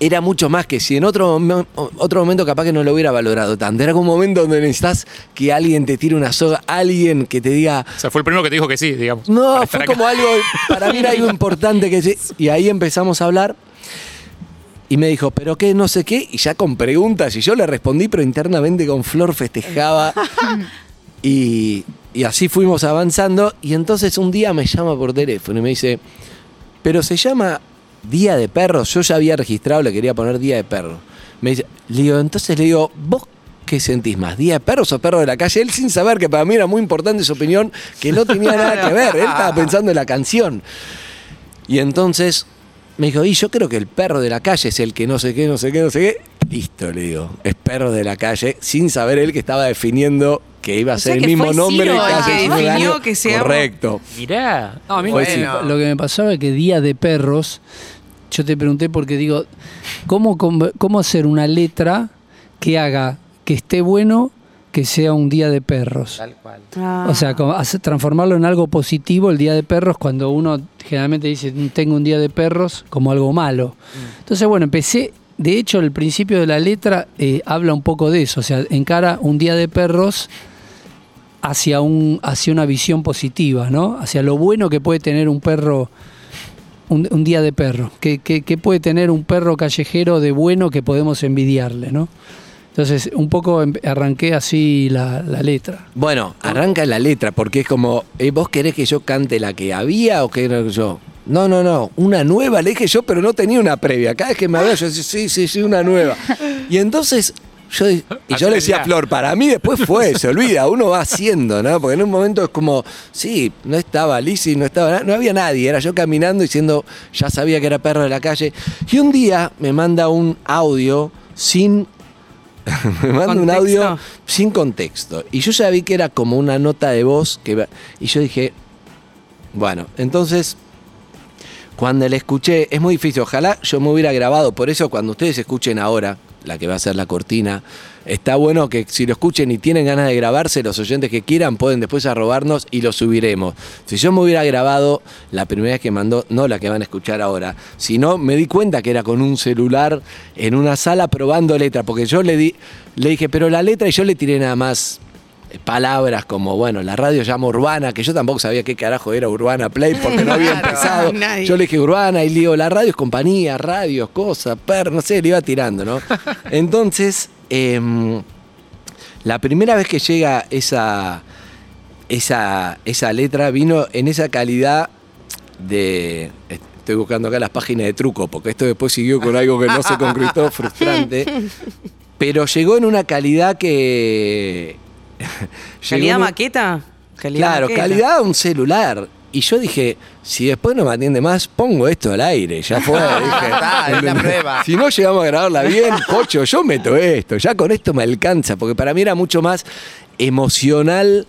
Era 0.00 0.20
mucho 0.20 0.48
más 0.48 0.66
que 0.66 0.80
si 0.80 0.96
en 0.96 1.04
otro, 1.04 1.40
otro 1.76 2.20
momento 2.20 2.44
capaz 2.44 2.64
que 2.64 2.72
no 2.72 2.82
lo 2.82 2.92
hubiera 2.92 3.12
valorado 3.12 3.56
tanto. 3.56 3.84
Era 3.84 3.92
como 3.92 4.10
un 4.10 4.18
momento 4.18 4.40
donde 4.40 4.60
necesitas 4.60 5.06
que 5.32 5.52
alguien 5.52 5.86
te 5.86 5.96
tire 5.96 6.16
una 6.16 6.32
soga, 6.32 6.60
alguien 6.66 7.24
que 7.26 7.40
te 7.40 7.50
diga, 7.50 7.86
O 7.96 8.00
sea, 8.00 8.10
fue 8.10 8.18
el 8.22 8.24
primero 8.24 8.42
que 8.42 8.48
te 8.48 8.56
dijo 8.56 8.66
que 8.66 8.76
sí, 8.76 8.94
digamos. 8.94 9.28
no, 9.28 9.64
fue 9.68 9.84
acá. 9.84 9.86
como 9.86 10.04
algo, 10.04 10.26
para 10.68 10.90
mí 10.90 10.98
era 10.98 11.10
algo 11.10 11.30
importante 11.30 11.88
que 11.88 12.02
sí. 12.02 12.18
Y 12.36 12.48
ahí 12.48 12.68
empezamos 12.68 13.22
a 13.22 13.26
hablar. 13.26 13.54
Y 14.92 14.98
me 14.98 15.08
dijo, 15.08 15.30
¿pero 15.30 15.56
qué? 15.56 15.72
No 15.72 15.88
sé 15.88 16.04
qué. 16.04 16.28
Y 16.30 16.36
ya 16.36 16.54
con 16.54 16.76
preguntas. 16.76 17.34
Y 17.34 17.40
yo 17.40 17.54
le 17.54 17.66
respondí, 17.66 18.08
pero 18.08 18.22
internamente 18.22 18.86
con 18.86 19.02
Flor 19.04 19.32
festejaba. 19.32 20.12
y, 21.22 21.82
y 22.12 22.24
así 22.24 22.50
fuimos 22.50 22.84
avanzando. 22.84 23.54
Y 23.62 23.72
entonces 23.72 24.18
un 24.18 24.30
día 24.30 24.52
me 24.52 24.66
llama 24.66 24.94
por 24.94 25.14
teléfono 25.14 25.60
y 25.60 25.62
me 25.62 25.70
dice, 25.70 25.98
pero 26.82 27.02
se 27.02 27.16
llama 27.16 27.58
Día 28.02 28.36
de 28.36 28.50
Perros. 28.50 28.92
Yo 28.92 29.00
ya 29.00 29.14
había 29.16 29.34
registrado, 29.34 29.80
le 29.80 29.94
quería 29.94 30.12
poner 30.12 30.38
Día 30.38 30.56
de 30.56 30.64
Perros. 30.64 30.98
Me 31.40 31.48
dice, 31.48 31.64
le 31.88 32.02
digo, 32.02 32.18
entonces 32.18 32.58
le 32.58 32.66
digo, 32.66 32.92
¿vos 32.94 33.22
qué 33.64 33.80
sentís 33.80 34.18
más? 34.18 34.36
¿Día 34.36 34.56
de 34.56 34.60
perros 34.60 34.92
o 34.92 34.98
perro 34.98 35.20
de 35.20 35.26
la 35.26 35.38
calle? 35.38 35.62
Él 35.62 35.70
sin 35.70 35.88
saber 35.88 36.18
que 36.18 36.28
para 36.28 36.44
mí 36.44 36.54
era 36.54 36.66
muy 36.66 36.82
importante 36.82 37.24
su 37.24 37.32
opinión, 37.32 37.72
que 37.98 38.12
no 38.12 38.26
tenía 38.26 38.52
nada 38.56 38.86
que 38.86 38.92
ver. 38.92 39.16
Él 39.16 39.22
estaba 39.22 39.54
pensando 39.54 39.90
en 39.90 39.96
la 39.96 40.04
canción. 40.04 40.62
Y 41.66 41.78
entonces 41.78 42.44
me 42.98 43.06
dijo, 43.06 43.24
y 43.24 43.34
yo 43.34 43.50
creo 43.50 43.68
que 43.68 43.76
el 43.76 43.86
perro 43.86 44.20
de 44.20 44.28
la 44.30 44.40
calle 44.40 44.68
es 44.68 44.80
el 44.80 44.92
que 44.94 45.06
no 45.06 45.18
sé 45.18 45.34
qué, 45.34 45.46
no 45.46 45.58
sé 45.58 45.72
qué, 45.72 45.80
no 45.82 45.90
sé 45.90 46.00
qué. 46.00 46.32
Listo, 46.50 46.92
le 46.92 47.00
digo, 47.02 47.30
es 47.44 47.54
perro 47.54 47.90
de 47.92 48.04
la 48.04 48.16
calle, 48.16 48.56
sin 48.60 48.90
saber 48.90 49.18
él 49.18 49.32
que 49.32 49.38
estaba 49.38 49.64
definiendo 49.64 50.42
que 50.60 50.78
iba 50.78 50.92
a 50.92 50.96
O 50.96 50.98
ser 50.98 51.14
sea 51.14 51.20
el 51.22 51.26
mismo 51.26 51.46
fue 51.46 51.54
nombre 51.54 51.84
Ciro 51.90 51.94
que 52.04 52.10
el 52.10 52.14
hace 52.18 52.30
que 52.30 52.36
19 52.38 52.62
definió 52.64 53.00
que 53.00 53.14
se 53.14 53.30
llama- 53.30 53.42
Correcto. 53.44 54.00
Mirá. 54.18 54.80
No, 54.88 54.96
a 54.98 55.02
mí 55.02 55.12
me- 55.12 55.24
sí. 55.26 55.40
lo 55.40 55.78
que 55.78 55.84
me 55.86 55.96
pasaba 55.96 56.32
es 56.34 56.38
que 56.38 56.52
día 56.52 56.80
de 56.80 56.94
perros, 56.94 57.60
yo 58.30 58.44
te 58.44 58.56
pregunté 58.56 58.88
porque 58.90 59.16
digo, 59.16 59.44
¿cómo, 60.06 60.36
cómo 60.36 60.98
hacer 61.00 61.26
una 61.26 61.46
letra 61.46 62.10
que 62.60 62.78
haga 62.78 63.18
que 63.44 63.54
esté 63.54 63.80
bueno 63.80 64.30
que 64.72 64.84
sea 64.84 65.12
un 65.12 65.28
día 65.28 65.50
de 65.50 65.60
perros? 65.60 66.16
Tal 66.18 66.34
cual. 66.42 66.60
Ah. 66.76 67.06
O 67.08 67.14
sea, 67.14 67.34
transformarlo 67.80 68.34
en 68.36 68.44
algo 68.44 68.66
positivo 68.66 69.30
el 69.30 69.38
día 69.38 69.54
de 69.54 69.62
perros 69.62 69.98
cuando 69.98 70.30
uno 70.30 70.60
generalmente 70.84 71.28
dice 71.28 71.52
tengo 71.72 71.94
un 71.94 72.02
día 72.04 72.18
de 72.18 72.28
perros 72.30 72.84
como 72.90 73.12
algo 73.12 73.32
malo. 73.32 73.76
Entonces, 74.20 74.48
bueno, 74.48 74.64
empecé, 74.64 75.12
de 75.38 75.58
hecho, 75.58 75.78
el 75.78 75.92
principio 75.92 76.40
de 76.40 76.46
la 76.46 76.58
letra 76.58 77.06
eh, 77.18 77.42
habla 77.46 77.74
un 77.74 77.82
poco 77.82 78.10
de 78.10 78.22
eso, 78.22 78.40
o 78.40 78.42
sea, 78.42 78.64
encara 78.70 79.18
un 79.20 79.38
día 79.38 79.54
de 79.54 79.68
perros 79.68 80.28
hacia, 81.42 81.80
un, 81.80 82.18
hacia 82.22 82.52
una 82.52 82.66
visión 82.66 83.02
positiva, 83.02 83.68
¿no? 83.70 83.98
Hacia 84.00 84.22
lo 84.22 84.36
bueno 84.38 84.70
que 84.70 84.80
puede 84.80 85.00
tener 85.00 85.28
un 85.28 85.40
perro, 85.40 85.90
un, 86.88 87.08
un 87.10 87.24
día 87.24 87.42
de 87.42 87.52
perro, 87.52 87.90
que- 88.00 88.18
que 88.20 88.58
puede 88.58 88.80
tener 88.80 89.10
un 89.10 89.24
perro 89.24 89.56
callejero 89.56 90.20
de 90.20 90.30
bueno 90.32 90.70
que 90.70 90.82
podemos 90.82 91.22
envidiarle, 91.24 91.90
¿no? 91.92 92.08
Entonces, 92.72 93.10
un 93.14 93.28
poco 93.28 93.62
em- 93.62 93.74
arranqué 93.84 94.32
así 94.32 94.88
la, 94.90 95.22
la 95.22 95.42
letra. 95.42 95.88
Bueno, 95.94 96.34
arranca 96.40 96.86
la 96.86 96.98
letra, 96.98 97.30
porque 97.30 97.60
es 97.60 97.68
como, 97.68 98.04
eh, 98.18 98.30
¿vos 98.30 98.48
querés 98.48 98.74
que 98.74 98.86
yo 98.86 99.00
cante 99.00 99.38
la 99.38 99.52
que 99.52 99.74
había 99.74 100.24
o 100.24 100.30
que 100.30 100.48
yo? 100.70 100.98
No, 101.26 101.48
no, 101.48 101.62
no, 101.62 101.90
una 101.96 102.24
nueva, 102.24 102.62
le 102.62 102.70
dije 102.70 102.86
yo, 102.86 103.02
pero 103.02 103.20
no 103.20 103.34
tenía 103.34 103.60
una 103.60 103.76
previa. 103.76 104.14
Cada 104.14 104.30
vez 104.30 104.38
que 104.38 104.48
me 104.48 104.56
hablaba, 104.56 104.74
yo 104.74 104.86
decía, 104.86 105.02
sí, 105.02 105.28
sí, 105.28 105.46
sí, 105.46 105.60
una 105.60 105.82
nueva. 105.82 106.16
Y 106.70 106.78
entonces, 106.78 107.34
yo, 107.70 107.90
y 107.90 108.02
yo 108.38 108.48
le 108.48 108.56
decía 108.56 108.78
a 108.78 108.84
Flor, 108.84 109.06
para 109.06 109.36
mí 109.36 109.48
después 109.48 109.80
fue, 109.84 110.18
se 110.18 110.28
olvida, 110.28 110.66
uno 110.66 110.88
va 110.88 111.00
haciendo, 111.00 111.62
¿no? 111.62 111.78
Porque 111.78 111.94
en 111.94 112.02
un 112.02 112.10
momento 112.10 112.42
es 112.42 112.48
como, 112.48 112.84
sí, 113.12 113.52
no 113.64 113.76
estaba 113.76 114.18
Lizzy, 114.20 114.56
no 114.56 114.64
estaba, 114.64 115.00
no 115.00 115.12
había 115.12 115.34
nadie, 115.34 115.68
era 115.68 115.78
yo 115.78 115.94
caminando 115.94 116.42
diciendo, 116.42 116.86
ya 117.12 117.28
sabía 117.28 117.60
que 117.60 117.66
era 117.66 117.78
perro 117.78 118.02
de 118.02 118.08
la 118.08 118.20
calle. 118.20 118.52
Y 118.90 118.98
un 118.98 119.12
día 119.12 119.52
me 119.58 119.74
manda 119.74 120.08
un 120.08 120.38
audio 120.46 121.12
sin 121.34 121.86
me 123.02 123.12
manda 123.12 123.34
un 123.34 123.50
audio 123.50 123.98
sin 124.26 124.50
contexto. 124.50 125.24
Y 125.30 125.40
yo 125.40 125.50
ya 125.52 125.70
vi 125.70 125.82
que 125.82 125.94
era 125.94 126.08
como 126.08 126.36
una 126.36 126.58
nota 126.58 126.90
de 126.90 127.04
voz. 127.04 127.40
Que, 127.42 127.66
y 128.00 128.06
yo 128.06 128.20
dije, 128.20 128.52
bueno, 129.52 129.86
entonces, 129.96 130.56
cuando 131.76 132.08
la 132.08 132.16
escuché, 132.16 132.68
es 132.74 132.80
muy 132.80 132.94
difícil. 132.94 133.22
Ojalá 133.22 133.58
yo 133.62 133.80
me 133.80 133.90
hubiera 133.90 134.12
grabado. 134.12 134.52
Por 134.52 134.70
eso, 134.70 134.88
cuando 134.88 135.12
ustedes 135.12 135.38
escuchen 135.38 135.78
ahora, 135.78 136.18
la 136.44 136.58
que 136.58 136.66
va 136.66 136.74
a 136.74 136.78
ser 136.78 136.96
la 136.96 137.06
cortina, 137.06 137.62
está 138.04 138.36
bueno 138.36 138.68
que 138.68 138.84
si 138.88 139.06
lo 139.06 139.12
escuchen 139.12 139.50
y 139.50 139.58
tienen 139.58 139.86
ganas 139.86 140.08
de 140.08 140.14
grabarse, 140.14 140.62
los 140.62 140.78
oyentes 140.78 141.10
que 141.10 141.22
quieran 141.22 141.56
pueden 141.56 141.80
después 141.80 142.06
arrobarnos 142.06 142.66
y 142.70 142.80
lo 142.80 142.92
subiremos. 142.92 143.54
Si 143.86 143.96
yo 143.96 144.12
me 144.12 144.20
hubiera 144.20 144.44
grabado 144.44 145.02
la 145.30 145.46
primera 145.46 145.74
vez 145.74 145.80
que 145.80 145.90
mandó, 145.90 146.24
no 146.28 146.48
la 146.48 146.58
que 146.58 146.68
van 146.68 146.82
a 146.82 146.84
escuchar 146.84 147.22
ahora, 147.22 147.56
sino 147.76 148.18
me 148.18 148.36
di 148.36 148.46
cuenta 148.46 148.82
que 148.82 148.90
era 148.90 149.02
con 149.02 149.22
un 149.22 149.36
celular 149.36 150.02
en 150.36 150.54
una 150.54 150.76
sala 150.76 151.08
probando 151.08 151.56
letra, 151.58 151.82
porque 151.82 152.06
yo 152.06 152.22
le 152.22 152.36
di, 152.36 152.54
le 152.96 153.10
dije, 153.10 153.28
pero 153.28 153.50
la 153.50 153.62
letra 153.62 153.88
y 153.88 153.92
yo 153.92 154.04
le 154.04 154.14
tiré 154.14 154.38
nada 154.38 154.56
más 154.56 155.00
palabras 155.64 156.24
como, 156.24 156.56
bueno, 156.56 156.82
la 156.82 156.96
radio 156.96 157.22
llama 157.22 157.46
urbana, 157.46 157.92
que 157.92 158.02
yo 158.02 158.14
tampoco 158.14 158.38
sabía 158.38 158.62
qué 158.62 158.74
carajo 158.76 159.12
era 159.12 159.28
Urbana 159.28 159.68
Play 159.68 159.94
porque 160.02 160.24
no 160.24 160.32
había 160.34 160.52
Claro, 160.60 160.68
empezado. 160.68 161.12
nadie. 161.12 161.46
Yo 161.46 161.56
le 161.56 161.64
dije 161.64 161.78
urbana 161.78 162.24
y 162.24 162.28
le 162.30 162.40
digo, 162.40 162.56
la 162.56 162.68
radio 162.68 162.90
es 162.90 162.96
compañía, 162.96 163.58
radios, 163.58 164.08
cosas, 164.10 164.56
per, 164.64 164.90
no 164.92 165.02
sé, 165.02 165.20
le 165.22 165.28
iba 165.28 165.40
tirando, 165.42 165.84
¿no? 165.84 166.00
Entonces, 166.50 167.28
em, 167.50 168.22
la 169.24 169.38
primera 169.38 169.74
vez 169.76 169.86
que 169.86 169.98
llega 169.98 170.46
esa, 170.50 171.22
esa, 172.08 172.78
esa 172.84 173.12
letra 173.12 173.50
vino 173.50 173.86
en 173.92 174.08
esa 174.08 174.28
calidad 174.28 174.90
de... 175.58 176.30
Estoy 176.48 176.96
buscando 176.96 177.28
acá 177.28 177.38
las 177.38 177.50
páginas 177.50 177.86
de 177.86 177.92
truco, 177.92 178.26
porque 178.26 178.50
esto 178.50 178.64
después 178.64 178.92
siguió 178.92 179.20
con 179.20 179.36
algo 179.36 179.60
que 179.60 179.66
no 179.68 179.84
se 179.84 179.96
concretó, 179.96 180.50
frustrante. 180.50 181.24
Pero 182.18 182.44
llegó 182.46 182.76
en 182.76 182.84
una 182.84 183.04
calidad 183.04 183.56
que... 183.56 184.76
¿Calidad 185.88 186.16
un- 186.16 186.22
maqueta? 186.22 186.80
Calidad 187.16 187.48
Claro, 187.48 187.66
maqueta. 187.66 187.80
calidad 187.82 188.20
un 188.22 188.34
celular. 188.34 189.08
Y 189.34 189.40
yo 189.40 189.58
dije, 189.58 189.96
si 190.22 190.46
después 190.46 190.76
no 190.76 190.84
me 190.84 190.92
atiende 190.92 191.20
más, 191.22 191.48
pongo 191.48 191.88
esto 191.88 192.12
al 192.12 192.20
aire. 192.20 192.60
Ya 192.60 192.80
fue. 192.82 192.98
dije, 193.24 193.46
Está, 193.46 193.86
es 193.96 194.02
la 194.02 194.14
prueba. 194.14 194.62
Si 194.64 194.76
no 194.76 194.88
llegamos 194.90 195.22
a 195.24 195.26
grabarla 195.26 195.62
bien, 195.62 195.94
cocho, 196.08 196.44
yo 196.44 196.62
meto 196.62 196.94
esto. 196.96 197.38
Ya 197.38 197.54
con 197.54 197.70
esto 197.70 197.94
me 197.94 198.02
alcanza. 198.02 198.56
Porque 198.56 198.74
para 198.74 198.92
mí 198.92 199.00
era 199.00 199.14
mucho 199.14 199.40
más 199.40 199.64
emocional 200.18 201.26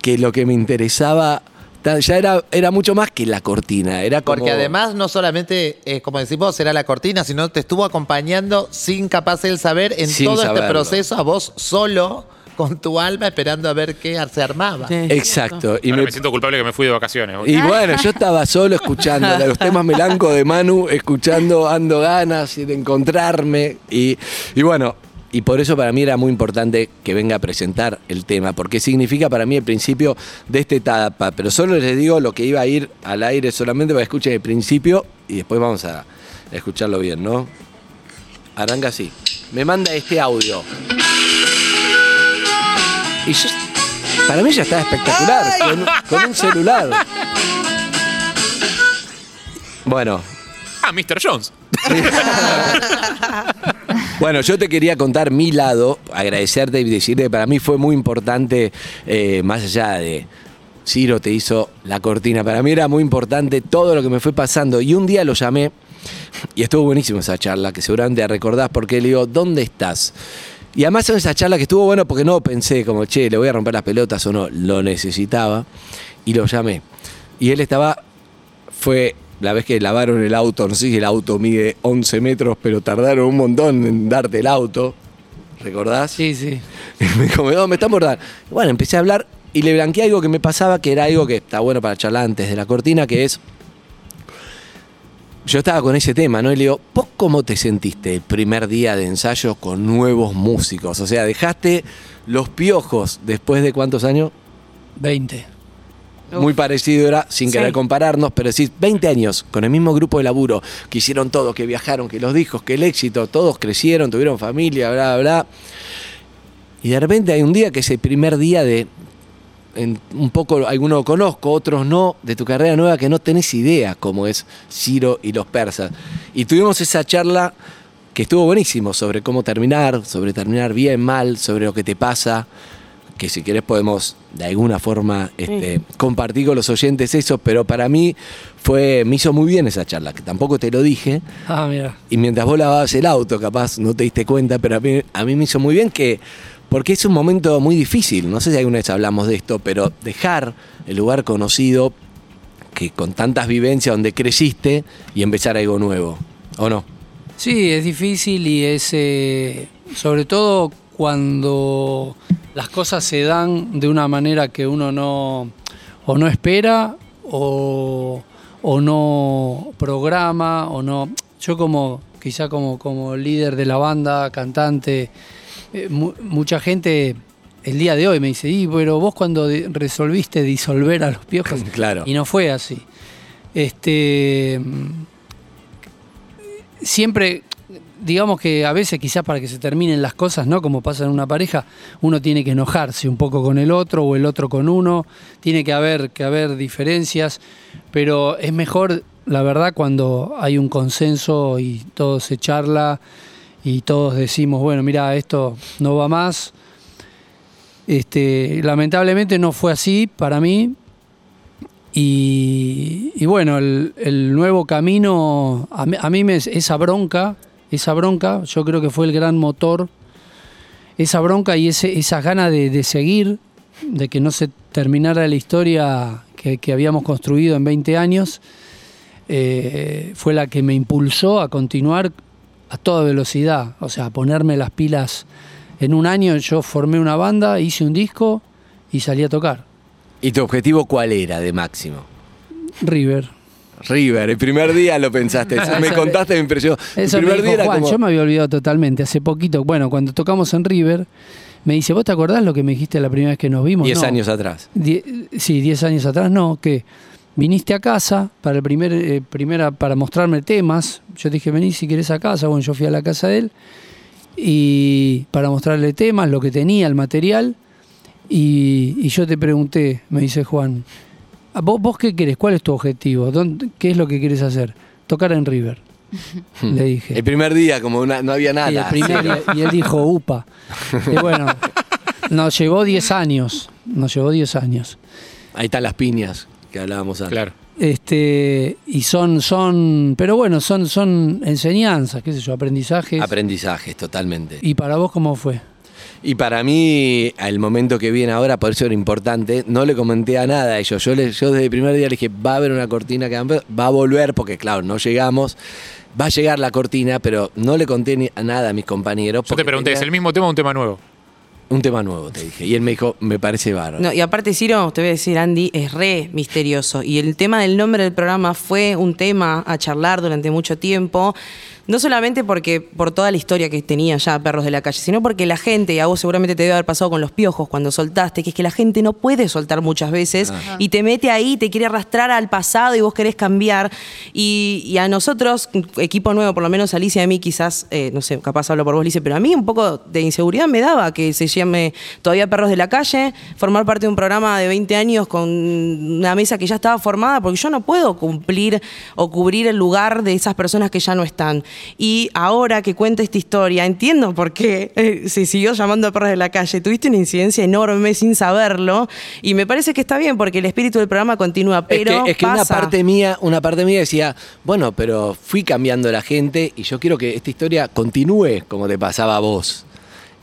que 0.00 0.18
lo 0.18 0.32
que 0.32 0.46
me 0.46 0.52
interesaba. 0.54 1.42
Ya 1.84 2.16
era, 2.16 2.44
era 2.52 2.70
mucho 2.70 2.94
más 2.94 3.10
que 3.10 3.26
la 3.26 3.40
cortina. 3.40 4.02
Era 4.02 4.22
como, 4.22 4.36
Porque 4.38 4.52
además 4.52 4.94
no 4.94 5.08
solamente, 5.08 5.80
eh, 5.84 6.00
como 6.00 6.20
decimos, 6.20 6.58
era 6.60 6.72
la 6.72 6.84
cortina, 6.84 7.24
sino 7.24 7.48
te 7.48 7.58
estuvo 7.60 7.84
acompañando 7.84 8.68
sin 8.70 9.08
capaz 9.08 9.44
él 9.44 9.58
saber 9.58 9.92
en 9.98 10.08
Sin 10.08 10.26
todo 10.26 10.42
este 10.44 10.62
proceso 10.68 11.16
a 11.16 11.22
vos 11.22 11.52
solo, 11.56 12.24
con 12.68 12.78
tu 12.78 13.00
alma, 13.00 13.26
esperando 13.26 13.68
a 13.68 13.72
ver 13.72 13.96
qué 13.96 14.24
se 14.32 14.42
armaba. 14.42 14.86
Sí. 14.86 14.94
Exacto. 14.94 15.78
Y 15.82 15.90
Ahora 15.90 16.02
me, 16.02 16.06
me 16.06 16.12
siento 16.12 16.30
culpable 16.30 16.58
que 16.58 16.64
me 16.64 16.72
fui 16.72 16.86
de 16.86 16.92
vacaciones. 16.92 17.36
Y 17.46 17.60
bueno, 17.60 17.94
yo 18.00 18.10
estaba 18.10 18.46
solo 18.46 18.76
escuchando 18.76 19.28
los 19.46 19.58
temas 19.58 19.84
melancos 19.84 20.34
de 20.34 20.44
Manu, 20.44 20.88
escuchando 20.88 21.68
Ando 21.68 22.00
Ganas 22.00 22.56
y 22.58 22.64
de 22.64 22.74
encontrarme. 22.74 23.78
Y, 23.90 24.16
y 24.54 24.62
bueno, 24.62 24.94
y 25.32 25.42
por 25.42 25.60
eso 25.60 25.76
para 25.76 25.92
mí 25.92 26.02
era 26.02 26.16
muy 26.16 26.30
importante 26.30 26.88
que 27.02 27.14
venga 27.14 27.36
a 27.36 27.38
presentar 27.40 27.98
el 28.08 28.24
tema, 28.24 28.52
porque 28.52 28.78
significa 28.78 29.28
para 29.28 29.44
mí 29.46 29.56
el 29.56 29.64
principio 29.64 30.16
de 30.46 30.60
esta 30.60 30.74
etapa. 30.76 31.32
Pero 31.32 31.50
solo 31.50 31.76
les 31.76 31.96
digo 31.96 32.20
lo 32.20 32.32
que 32.32 32.44
iba 32.44 32.60
a 32.60 32.66
ir 32.66 32.90
al 33.02 33.22
aire 33.22 33.50
solamente 33.50 33.94
para 33.94 34.02
que 34.02 34.04
escuchen 34.04 34.32
el 34.34 34.40
principio 34.40 35.04
y 35.26 35.36
después 35.36 35.60
vamos 35.60 35.84
a 35.84 36.04
escucharlo 36.52 36.98
bien, 36.98 37.24
¿no? 37.24 37.48
Arranca 38.54 38.88
así. 38.88 39.10
Me 39.52 39.64
manda 39.64 39.92
este 39.94 40.20
audio. 40.20 40.62
Y 43.26 43.32
yo, 43.32 43.48
para 44.26 44.42
mí 44.42 44.50
ya 44.52 44.62
está 44.62 44.80
espectacular, 44.80 45.58
con, 45.58 45.86
con 46.08 46.28
un 46.28 46.34
celular. 46.34 46.90
Bueno, 49.84 50.20
Ah, 50.82 50.90
Mr. 50.92 51.18
Jones. 51.22 51.52
Bueno, 54.18 54.40
yo 54.40 54.56
te 54.56 54.68
quería 54.68 54.96
contar 54.96 55.32
mi 55.32 55.50
lado, 55.50 55.98
agradecerte 56.12 56.80
y 56.80 56.84
decirte 56.84 57.24
que 57.24 57.30
para 57.30 57.44
mí 57.46 57.58
fue 57.58 57.76
muy 57.76 57.92
importante, 57.94 58.72
eh, 59.04 59.42
más 59.42 59.64
allá 59.64 59.94
de 59.94 60.26
Ciro 60.86 61.18
te 61.20 61.32
hizo 61.32 61.70
la 61.84 61.98
cortina, 61.98 62.44
para 62.44 62.62
mí 62.62 62.70
era 62.70 62.86
muy 62.86 63.02
importante 63.02 63.60
todo 63.62 63.96
lo 63.96 64.02
que 64.02 64.08
me 64.08 64.20
fue 64.20 64.32
pasando. 64.32 64.80
Y 64.80 64.94
un 64.94 65.06
día 65.06 65.24
lo 65.24 65.32
llamé 65.32 65.72
y 66.54 66.62
estuvo 66.62 66.84
buenísimo 66.84 67.18
esa 67.18 67.36
charla, 67.36 67.72
que 67.72 67.82
seguramente 67.82 68.26
recordás, 68.28 68.68
porque 68.68 69.00
le 69.00 69.08
digo, 69.08 69.26
¿dónde 69.26 69.62
estás? 69.62 70.14
Y 70.74 70.84
además 70.84 71.08
en 71.10 71.16
esa 71.16 71.34
charla 71.34 71.56
que 71.56 71.64
estuvo 71.64 71.84
bueno 71.84 72.06
porque 72.06 72.24
no 72.24 72.40
pensé 72.40 72.84
como, 72.84 73.04
che, 73.04 73.28
le 73.28 73.36
voy 73.36 73.48
a 73.48 73.52
romper 73.52 73.74
las 73.74 73.82
pelotas 73.82 74.24
o 74.26 74.32
no, 74.32 74.48
lo 74.48 74.82
necesitaba 74.82 75.66
y 76.24 76.34
lo 76.34 76.46
llamé. 76.46 76.80
Y 77.38 77.50
él 77.50 77.60
estaba, 77.60 78.02
fue 78.70 79.14
la 79.40 79.52
vez 79.52 79.64
que 79.64 79.80
lavaron 79.80 80.22
el 80.22 80.34
auto, 80.34 80.68
no 80.68 80.74
sé 80.74 80.86
si 80.86 80.96
el 80.96 81.04
auto 81.04 81.38
mide 81.38 81.76
11 81.82 82.20
metros, 82.20 82.56
pero 82.62 82.80
tardaron 82.80 83.26
un 83.26 83.36
montón 83.36 83.84
en 83.84 84.08
darte 84.08 84.38
el 84.38 84.46
auto. 84.46 84.94
¿Recordás? 85.60 86.10
Sí, 86.12 86.34
sí. 86.34 86.60
Me 87.18 87.24
dijo, 87.24 87.50
no, 87.50 87.68
me 87.68 87.76
están 87.76 87.90
por 87.90 88.02
dar. 88.02 88.18
Bueno, 88.50 88.70
empecé 88.70 88.96
a 88.96 89.00
hablar 89.00 89.26
y 89.52 89.62
le 89.62 89.74
blanqueé 89.74 90.04
algo 90.04 90.20
que 90.20 90.28
me 90.28 90.40
pasaba, 90.40 90.80
que 90.80 90.92
era 90.92 91.04
algo 91.04 91.26
que 91.26 91.36
está 91.36 91.60
bueno 91.60 91.80
para 91.80 91.96
charlar 91.96 92.24
antes 92.24 92.48
de 92.48 92.56
la 92.56 92.66
cortina, 92.66 93.06
que 93.06 93.24
es. 93.24 93.38
Yo 95.44 95.58
estaba 95.58 95.82
con 95.82 95.96
ese 95.96 96.14
tema, 96.14 96.40
¿no? 96.40 96.52
Y 96.52 96.56
le 96.56 96.64
digo, 96.64 96.80
¿vos 96.94 97.06
cómo 97.16 97.42
te 97.42 97.56
sentiste 97.56 98.14
el 98.14 98.20
primer 98.20 98.68
día 98.68 98.94
de 98.94 99.06
ensayo 99.06 99.56
con 99.56 99.84
nuevos 99.86 100.34
músicos? 100.34 101.00
O 101.00 101.06
sea, 101.06 101.24
dejaste 101.24 101.84
los 102.26 102.48
piojos 102.48 103.18
después 103.26 103.62
de 103.62 103.72
cuántos 103.72 104.04
años? 104.04 104.30
20. 105.00 105.46
Muy 106.32 106.54
parecido 106.54 107.08
era, 107.08 107.26
sin 107.28 107.50
Sí. 107.50 107.58
querer 107.58 107.72
compararnos, 107.72 108.32
pero 108.32 108.48
decís, 108.50 108.70
20 108.80 109.06
años 109.08 109.44
con 109.50 109.64
el 109.64 109.70
mismo 109.70 109.92
grupo 109.92 110.18
de 110.18 110.24
laburo, 110.24 110.62
que 110.88 110.98
hicieron 110.98 111.28
todo, 111.28 111.52
que 111.52 111.66
viajaron, 111.66 112.08
que 112.08 112.20
los 112.20 112.32
discos, 112.32 112.62
que 112.62 112.74
el 112.74 112.84
éxito, 112.84 113.26
todos 113.26 113.58
crecieron, 113.58 114.10
tuvieron 114.10 114.38
familia, 114.38 114.90
bla, 114.92 115.16
bla, 115.16 115.20
bla. 115.20 115.46
Y 116.82 116.88
de 116.90 117.00
repente 117.00 117.32
hay 117.32 117.42
un 117.42 117.52
día 117.52 117.70
que 117.70 117.80
es 117.80 117.90
el 117.90 117.98
primer 117.98 118.38
día 118.38 118.64
de, 118.64 118.86
en- 119.74 119.98
un 120.14 120.30
poco, 120.30 120.66
algunos 120.66 120.98
lo 120.98 121.04
conozco, 121.04 121.50
otros 121.50 121.86
no, 121.86 122.16
de 122.22 122.36
tu 122.36 122.44
carrera 122.44 122.76
nueva 122.76 122.98
que 122.98 123.08
no 123.08 123.18
tenés 123.18 123.52
idea 123.54 123.94
cómo 123.94 124.26
es 124.26 124.46
Ciro 124.70 125.18
y 125.22 125.32
los 125.32 125.46
persas. 125.46 125.90
Y 126.34 126.44
tuvimos 126.44 126.80
esa 126.80 127.04
charla 127.04 127.52
que 128.14 128.22
estuvo 128.22 128.44
buenísimo 128.44 128.92
sobre 128.92 129.22
cómo 129.22 129.42
terminar, 129.42 130.04
sobre 130.04 130.32
terminar 130.32 130.74
bien, 130.74 131.00
mal, 131.00 131.38
sobre 131.38 131.64
lo 131.64 131.72
que 131.72 131.82
te 131.84 131.96
pasa, 131.96 132.46
que 133.16 133.28
si 133.28 133.42
querés 133.42 133.62
podemos 133.62 134.16
de 134.34 134.44
alguna 134.46 134.78
forma 134.78 135.30
este, 135.38 135.80
compartir 135.96 136.46
con 136.46 136.56
los 136.56 136.68
oyentes 136.68 137.14
eso, 137.14 137.38
pero 137.38 137.64
para 137.64 137.88
mí 137.88 138.16
fue, 138.60 139.04
me 139.06 139.16
hizo 139.16 139.32
muy 139.32 139.46
bien 139.46 139.66
esa 139.68 139.84
charla, 139.84 140.12
que 140.12 140.22
tampoco 140.22 140.58
te 140.58 140.70
lo 140.70 140.82
dije, 140.82 141.22
Ah, 141.46 141.66
mira. 141.70 141.96
y 142.10 142.16
mientras 142.16 142.44
vos 142.46 142.58
lavabas 142.58 142.92
el 142.94 143.06
auto, 143.06 143.38
capaz 143.38 143.78
no 143.78 143.94
te 143.94 144.04
diste 144.04 144.26
cuenta, 144.26 144.58
pero 144.58 144.76
a 144.76 144.80
mí, 144.80 145.02
a 145.12 145.24
mí 145.24 145.36
me 145.36 145.44
hizo 145.44 145.58
muy 145.60 145.74
bien 145.74 145.90
que, 145.90 146.18
porque 146.72 146.94
es 146.94 147.04
un 147.04 147.12
momento 147.12 147.60
muy 147.60 147.76
difícil, 147.76 148.30
no 148.30 148.40
sé 148.40 148.50
si 148.50 148.56
alguna 148.56 148.78
vez 148.78 148.88
hablamos 148.88 149.28
de 149.28 149.34
esto, 149.34 149.58
pero 149.58 149.92
dejar 150.02 150.54
el 150.86 150.96
lugar 150.96 151.22
conocido, 151.22 151.92
que 152.72 152.88
con 152.88 153.12
tantas 153.12 153.46
vivencias 153.46 153.92
donde 153.92 154.14
creciste, 154.14 154.82
y 155.14 155.22
empezar 155.22 155.58
algo 155.58 155.78
nuevo, 155.78 156.16
¿o 156.56 156.70
no? 156.70 156.82
Sí, 157.36 157.70
es 157.70 157.84
difícil 157.84 158.46
y 158.46 158.64
es 158.64 158.88
eh, 158.94 159.68
sobre 159.94 160.24
todo 160.24 160.72
cuando 160.96 162.16
las 162.54 162.70
cosas 162.70 163.04
se 163.04 163.20
dan 163.20 163.78
de 163.78 163.88
una 163.88 164.08
manera 164.08 164.48
que 164.48 164.66
uno 164.66 164.90
no 164.92 165.50
o 166.06 166.16
no 166.16 166.26
espera 166.26 166.96
o, 167.24 168.22
o 168.62 168.80
no 168.80 169.72
programa 169.76 170.70
o 170.70 170.82
no. 170.82 171.10
Yo 171.38 171.58
como 171.58 172.00
quizá 172.18 172.48
como, 172.48 172.78
como 172.78 173.14
líder 173.14 173.56
de 173.56 173.66
la 173.66 173.76
banda, 173.76 174.30
cantante, 174.30 175.10
eh, 175.72 175.88
mu- 175.90 176.14
mucha 176.22 176.60
gente 176.60 177.16
el 177.64 177.78
día 177.78 177.94
de 177.96 178.08
hoy 178.08 178.18
me 178.20 178.26
dice, 178.28 178.48
y 178.48 178.66
pero 178.66 178.98
vos 179.00 179.14
cuando 179.14 179.48
resolviste 179.70 180.42
disolver 180.42 181.04
a 181.04 181.10
los 181.12 181.24
piojos 181.24 181.62
Claro. 181.72 182.02
y 182.06 182.14
no 182.14 182.24
fue 182.24 182.50
así. 182.50 182.78
Este 183.54 184.60
siempre, 186.80 187.42
digamos 188.04 188.40
que 188.40 188.66
a 188.66 188.72
veces 188.72 188.98
quizás 188.98 189.22
para 189.24 189.40
que 189.40 189.48
se 189.48 189.58
terminen 189.58 190.02
las 190.02 190.14
cosas, 190.14 190.46
¿no? 190.46 190.60
Como 190.62 190.80
pasa 190.80 191.04
en 191.04 191.10
una 191.10 191.26
pareja, 191.26 191.64
uno 192.00 192.20
tiene 192.20 192.44
que 192.44 192.52
enojarse 192.52 193.08
un 193.08 193.16
poco 193.16 193.42
con 193.42 193.58
el 193.58 193.70
otro 193.70 194.04
o 194.04 194.16
el 194.16 194.26
otro 194.26 194.48
con 194.48 194.68
uno, 194.68 195.06
tiene 195.40 195.64
que 195.64 195.72
haber, 195.72 196.10
que 196.10 196.24
haber 196.24 196.56
diferencias, 196.56 197.40
pero 197.92 198.36
es 198.38 198.52
mejor, 198.52 199.04
la 199.26 199.42
verdad, 199.42 199.72
cuando 199.74 200.34
hay 200.40 200.58
un 200.58 200.68
consenso 200.68 201.58
y 201.58 201.82
todo 201.94 202.18
se 202.20 202.36
charla 202.36 203.00
y 203.64 203.82
todos 203.82 204.14
decimos, 204.16 204.60
bueno, 204.60 204.82
mira, 204.82 205.14
esto 205.16 205.56
no 205.78 205.96
va 205.96 206.08
más. 206.08 206.52
Este, 207.86 208.60
lamentablemente 208.62 209.38
no 209.38 209.52
fue 209.52 209.72
así 209.72 210.06
para 210.06 210.40
mí, 210.40 210.74
y, 211.94 213.26
bueno, 213.26 213.58
el, 213.58 214.32
nuevo 214.32 214.64
camino, 214.64 215.68
a 215.70 215.84
mí, 215.84 215.96
a 216.00 216.08
mí 216.08 216.24
me, 216.24 216.36
esa 216.36 216.76
bronca, 216.78 217.36
esa 217.70 217.92
bronca, 217.92 218.44
yo 218.44 218.64
creo 218.64 218.80
que 218.80 218.88
fue 218.88 219.06
el 219.06 219.12
gran 219.12 219.36
motor, 219.36 219.88
esa 220.96 221.20
bronca 221.20 221.56
y 221.56 221.68
ese, 221.68 221.98
esas 221.98 222.24
ganas 222.24 222.50
de, 222.50 222.82
seguir, 222.82 223.38
de 223.86 224.08
que 224.08 224.20
no 224.20 224.30
se 224.30 224.48
terminara 224.72 225.28
la 225.28 225.34
historia 225.34 226.22
que, 226.34 226.56
que 226.56 226.72
habíamos 226.72 227.02
construido 227.02 227.56
en 227.56 227.64
20 227.64 227.98
años, 227.98 228.40
eh, 229.28 230.12
fue 230.14 230.32
la 230.32 230.46
que 230.46 230.62
me 230.62 230.74
impulsó 230.74 231.40
a 231.40 231.48
continuar 231.48 232.12
a 232.72 232.78
toda 232.78 233.04
velocidad, 233.04 233.76
o 233.80 233.88
sea, 233.90 234.08
ponerme 234.10 234.56
las 234.56 234.70
pilas. 234.70 235.26
En 235.78 235.92
un 235.92 236.06
año 236.06 236.36
yo 236.38 236.62
formé 236.62 236.98
una 236.98 237.16
banda, 237.16 237.60
hice 237.60 237.84
un 237.84 237.92
disco 237.92 238.40
y 238.90 239.00
salí 239.00 239.22
a 239.24 239.28
tocar. 239.28 239.64
¿Y 240.22 240.32
tu 240.32 240.42
objetivo 240.42 240.86
cuál 240.86 241.12
era 241.12 241.38
de 241.40 241.52
máximo? 241.52 241.98
River. 242.80 243.28
River, 243.88 244.30
el 244.30 244.38
primer 244.38 244.72
día 244.72 244.98
lo 244.98 245.10
pensaste, 245.10 245.56
me 245.80 245.90
contaste, 245.92 246.34
me 246.34 246.40
impresionó. 246.40 246.76
El 246.96 247.04
Eso 247.04 247.16
me 247.18 247.22
primer 247.24 247.36
dijo 247.42 247.44
día 247.46 247.54
era 247.54 247.64
Juan, 247.64 247.80
como- 247.80 247.90
yo 247.90 247.98
me 247.98 248.06
había 248.06 248.22
olvidado 248.22 248.48
totalmente. 248.48 249.02
Hace 249.02 249.20
poquito, 249.20 249.64
bueno, 249.64 249.90
cuando 249.90 250.12
tocamos 250.12 250.54
en 250.54 250.64
River, 250.64 251.06
me 251.64 251.74
dice, 251.74 251.92
¿vos 251.92 252.04
te 252.04 252.12
acordás 252.12 252.42
lo 252.44 252.54
que 252.54 252.62
me 252.62 252.72
dijiste 252.72 253.00
la 253.00 253.10
primera 253.10 253.30
vez 253.32 253.38
que 253.38 253.50
nos 253.50 253.64
vimos? 253.64 253.84
10 253.86 254.00
No. 254.00 254.06
años 254.06 254.28
atrás. 254.28 254.68
Die- 254.74 255.28
sí, 255.36 255.60
10 255.60 255.82
años 255.82 256.06
atrás, 256.06 256.30
no, 256.30 256.58
que 256.62 256.84
viniste 257.36 257.74
a 257.74 257.80
casa 257.80 258.30
para 258.40 258.56
el 258.56 258.62
primer, 258.62 258.92
eh, 258.92 259.22
primera, 259.26 259.70
para 259.70 259.96
mostrarme 259.96 260.42
temas. 260.42 261.02
Yo 261.16 261.30
te 261.30 261.34
dije, 261.34 261.50
vení 261.50 261.72
si 261.72 261.86
querés 261.88 262.10
a 262.10 262.18
casa. 262.18 262.46
Bueno, 262.48 262.62
yo 262.62 262.74
fui 262.74 262.86
a 262.86 262.90
la 262.90 263.02
casa 263.02 263.28
de 263.28 263.38
él 263.38 263.52
y 264.36 265.26
para 265.30 265.50
mostrarle 265.50 265.92
temas, 265.92 266.28
lo 266.28 266.40
que 266.40 266.50
tenía, 266.50 266.86
el 266.86 266.94
material. 266.94 267.56
Y, 268.28 268.96
y 268.98 269.08
yo 269.08 269.26
te 269.26 269.36
pregunté, 269.36 270.02
me 270.10 270.20
dice 270.20 270.44
Juan, 270.44 270.84
¿a 271.54 271.60
¿vos, 271.60 271.80
vos 271.80 271.98
qué 271.98 272.14
querés? 272.14 272.36
¿Cuál 272.36 272.54
es 272.54 272.62
tu 272.62 272.72
objetivo? 272.72 273.30
¿Dónde- 273.30 273.68
¿Qué 273.78 273.90
es 273.90 273.96
lo 273.96 274.06
que 274.06 274.20
quieres 274.20 274.40
hacer? 274.42 274.74
Tocar 275.06 275.32
en 275.32 275.44
River. 275.44 275.78
Le 276.62 276.84
dije. 276.84 277.18
El 277.18 277.24
primer 277.24 277.52
día, 277.52 277.80
como 277.80 278.00
una- 278.00 278.22
no 278.22 278.32
había 278.32 278.52
nada. 278.52 278.70
Y, 278.70 278.76
el 278.76 278.84
primer 278.86 279.22
día- 279.22 279.42
y 279.54 279.60
él 279.60 279.70
dijo, 279.70 280.02
upa. 280.06 280.46
Y 281.10 281.16
bueno, 281.20 281.46
nos 282.30 282.56
llevó 282.56 282.84
10 282.84 283.10
años. 283.10 283.68
Nos 283.84 284.14
llevó 284.14 284.30
10 284.30 284.56
años. 284.56 284.98
Ahí 285.54 285.66
están 285.66 285.82
las 285.82 285.94
piñas 285.94 286.48
que 286.72 286.80
hablábamos 286.80 287.20
antes. 287.20 287.32
Claro. 287.32 287.52
Este, 287.78 288.76
y 288.86 289.02
son, 289.02 289.40
son, 289.40 290.14
pero 290.16 290.36
bueno, 290.36 290.60
son, 290.60 290.88
son 290.88 291.40
enseñanzas, 291.44 292.22
qué 292.22 292.32
sé 292.32 292.40
yo, 292.40 292.52
aprendizajes. 292.52 293.20
Aprendizajes, 293.20 293.96
totalmente. 293.96 294.58
¿Y 294.60 294.74
para 294.74 294.96
vos 294.96 295.12
cómo 295.12 295.36
fue? 295.36 295.60
Y 296.24 296.36
para 296.36 296.62
mí, 296.62 297.34
al 297.38 297.58
momento 297.58 297.98
que 297.98 298.12
viene 298.12 298.32
ahora, 298.32 298.56
por 298.56 298.70
eso 298.70 298.84
era 298.84 298.94
importante, 298.94 299.64
no 299.66 299.84
le 299.84 299.94
comenté 299.94 300.38
a 300.38 300.46
nada 300.46 300.74
a 300.74 300.78
ellos. 300.78 301.02
Yo, 301.04 301.16
desde 301.16 301.64
el 301.64 301.70
primer 301.70 301.94
día 301.94 302.06
le 302.06 302.16
dije, 302.16 302.28
va 302.28 302.54
a 302.54 302.56
haber 302.56 302.70
una 302.70 302.86
cortina 302.86 303.28
que 303.28 303.40
va 303.40 303.86
a 303.86 303.90
volver, 303.90 304.32
porque 304.34 304.56
claro, 304.56 304.82
no 304.82 304.98
llegamos. 304.98 305.56
Va 306.20 306.26
a 306.26 306.28
llegar 306.28 306.58
la 306.58 306.70
cortina, 306.70 307.18
pero 307.18 307.50
no 307.56 307.76
le 307.76 307.86
conté 307.86 308.16
ni 308.16 308.30
a 308.34 308.42
nada 308.42 308.68
a 308.68 308.72
mis 308.72 308.84
compañeros. 308.84 309.44
Yo 309.44 309.48
porque 309.48 309.62
te 309.62 309.66
pregunté, 309.66 309.92
¿es 309.92 310.02
el 310.02 310.10
mismo 310.10 310.32
tema 310.32 310.46
o 310.46 310.50
un 310.50 310.54
tema 310.54 310.74
nuevo? 310.74 310.98
Un 311.72 311.80
tema 311.80 312.02
nuevo, 312.02 312.30
te 312.30 312.44
dije. 312.44 312.66
Y 312.66 312.74
él 312.74 312.82
me 312.82 312.90
dijo, 312.90 313.16
me 313.20 313.38
parece 313.38 313.72
bárbaro. 313.72 314.02
No, 314.02 314.12
y 314.12 314.20
aparte, 314.20 314.52
Ciro, 314.52 314.92
te 314.92 315.00
voy 315.00 315.08
a 315.08 315.12
decir, 315.12 315.38
Andy, 315.38 315.70
es 315.72 315.92
re 315.92 316.28
misterioso. 316.34 317.02
Y 317.02 317.18
el 317.18 317.34
tema 317.34 317.62
del 317.62 317.78
nombre 317.78 318.02
del 318.02 318.12
programa 318.12 318.52
fue 318.52 318.94
un 318.94 319.14
tema 319.14 319.64
a 319.66 319.78
charlar 319.78 320.20
durante 320.20 320.50
mucho 320.50 320.76
tiempo. 320.76 321.34
No 321.88 321.98
solamente 321.98 322.44
porque 322.44 322.80
por 322.80 323.10
toda 323.10 323.32
la 323.32 323.36
historia 323.36 323.68
que 323.68 323.82
tenía 323.82 324.16
ya 324.16 324.38
Perros 324.38 324.64
de 324.64 324.70
la 324.70 324.82
Calle, 324.82 325.00
sino 325.00 325.20
porque 325.20 325.46
la 325.46 325.56
gente, 325.56 325.92
y 325.94 325.98
a 325.98 326.06
vos 326.06 326.20
seguramente 326.20 326.54
te 326.54 326.62
debe 326.62 326.74
haber 326.74 326.84
pasado 326.84 327.10
con 327.10 327.20
los 327.20 327.32
piojos 327.32 327.68
cuando 327.68 327.90
soltaste, 327.90 328.44
que 328.44 328.50
es 328.50 328.54
que 328.54 328.62
la 328.62 328.70
gente 328.70 329.02
no 329.02 329.14
puede 329.14 329.48
soltar 329.48 329.80
muchas 329.80 330.12
veces 330.12 330.52
y 330.78 330.90
te 330.90 331.02
mete 331.02 331.30
ahí, 331.30 331.56
te 331.56 331.70
quiere 331.70 331.86
arrastrar 331.86 332.30
al 332.30 332.48
pasado 332.48 332.94
y 332.94 333.00
vos 333.00 333.12
querés 333.14 333.34
cambiar. 333.34 333.90
Y, 334.32 334.84
y 334.86 334.98
a 334.98 335.08
nosotros, 335.08 335.70
equipo 335.96 336.34
nuevo, 336.34 336.54
por 336.54 336.62
lo 336.62 336.68
menos 336.68 336.94
Alicia 336.94 337.22
y 337.22 337.24
a 337.24 337.26
mí 337.26 337.40
quizás, 337.40 337.86
eh, 337.90 338.10
no 338.14 338.20
sé, 338.22 338.38
capaz 338.40 338.70
hablo 338.70 338.84
por 338.84 338.94
vos, 338.94 339.00
Alicia, 339.00 339.20
pero 339.20 339.34
a 339.34 339.40
mí 339.40 339.52
un 339.52 339.64
poco 339.64 339.98
de 339.98 340.20
inseguridad 340.20 340.68
me 340.68 340.80
daba 340.80 341.12
que 341.12 341.32
se 341.32 341.48
llame 341.48 341.94
todavía 342.22 342.46
Perros 342.46 342.70
de 342.70 342.76
la 342.76 342.88
Calle, 342.88 343.34
formar 343.56 343.84
parte 343.84 344.06
de 344.06 344.08
un 344.08 344.16
programa 344.16 344.60
de 344.60 344.68
20 344.68 344.94
años 344.94 345.26
con 345.26 345.48
una 345.48 346.36
mesa 346.36 346.58
que 346.58 346.66
ya 346.66 346.76
estaba 346.76 346.98
formada, 346.98 347.40
porque 347.40 347.58
yo 347.58 347.70
no 347.70 347.80
puedo 347.80 348.16
cumplir 348.16 348.80
o 349.16 349.30
cubrir 349.32 349.66
el 349.66 349.76
lugar 349.76 350.22
de 350.22 350.32
esas 350.34 350.54
personas 350.54 350.88
que 350.88 351.00
ya 351.00 351.16
no 351.16 351.24
están. 351.24 351.64
Y 351.98 352.30
ahora 352.34 352.82
que 352.82 352.94
cuenta 352.94 353.22
esta 353.22 353.38
historia, 353.38 353.86
entiendo 353.86 354.34
por 354.34 354.52
qué 354.52 354.92
eh, 354.96 355.28
se 355.28 355.46
siguió 355.46 355.72
llamando 355.72 356.08
a 356.08 356.12
Perros 356.12 356.30
de 356.30 356.36
la 356.36 356.50
Calle. 356.50 356.80
Tuviste 356.80 357.08
una 357.08 357.16
incidencia 357.16 357.64
enorme 357.64 358.14
sin 358.14 358.34
saberlo 358.34 359.08
y 359.40 359.54
me 359.54 359.66
parece 359.66 359.94
que 359.94 360.00
está 360.00 360.18
bien 360.18 360.36
porque 360.36 360.58
el 360.58 360.66
espíritu 360.66 360.98
del 360.98 361.08
programa 361.08 361.36
continúa, 361.36 361.86
pero 361.86 362.10
es 362.10 362.24
que, 362.24 362.30
es 362.32 362.36
que 362.36 362.46
una 362.46 362.64
parte 362.64 363.04
mía, 363.04 363.38
una 363.40 363.60
parte 363.60 363.84
mía 363.84 364.00
decía, 364.00 364.34
bueno, 364.64 364.92
pero 364.92 365.36
fui 365.40 365.62
cambiando 365.62 366.10
la 366.10 366.22
gente 366.22 366.72
y 366.76 366.82
yo 366.82 366.98
quiero 366.98 367.18
que 367.18 367.34
esta 367.34 367.50
historia 367.50 367.88
continúe 367.88 368.64
como 368.68 368.88
te 368.88 368.98
pasaba 368.98 369.36
a 369.36 369.40
vos. 369.40 369.86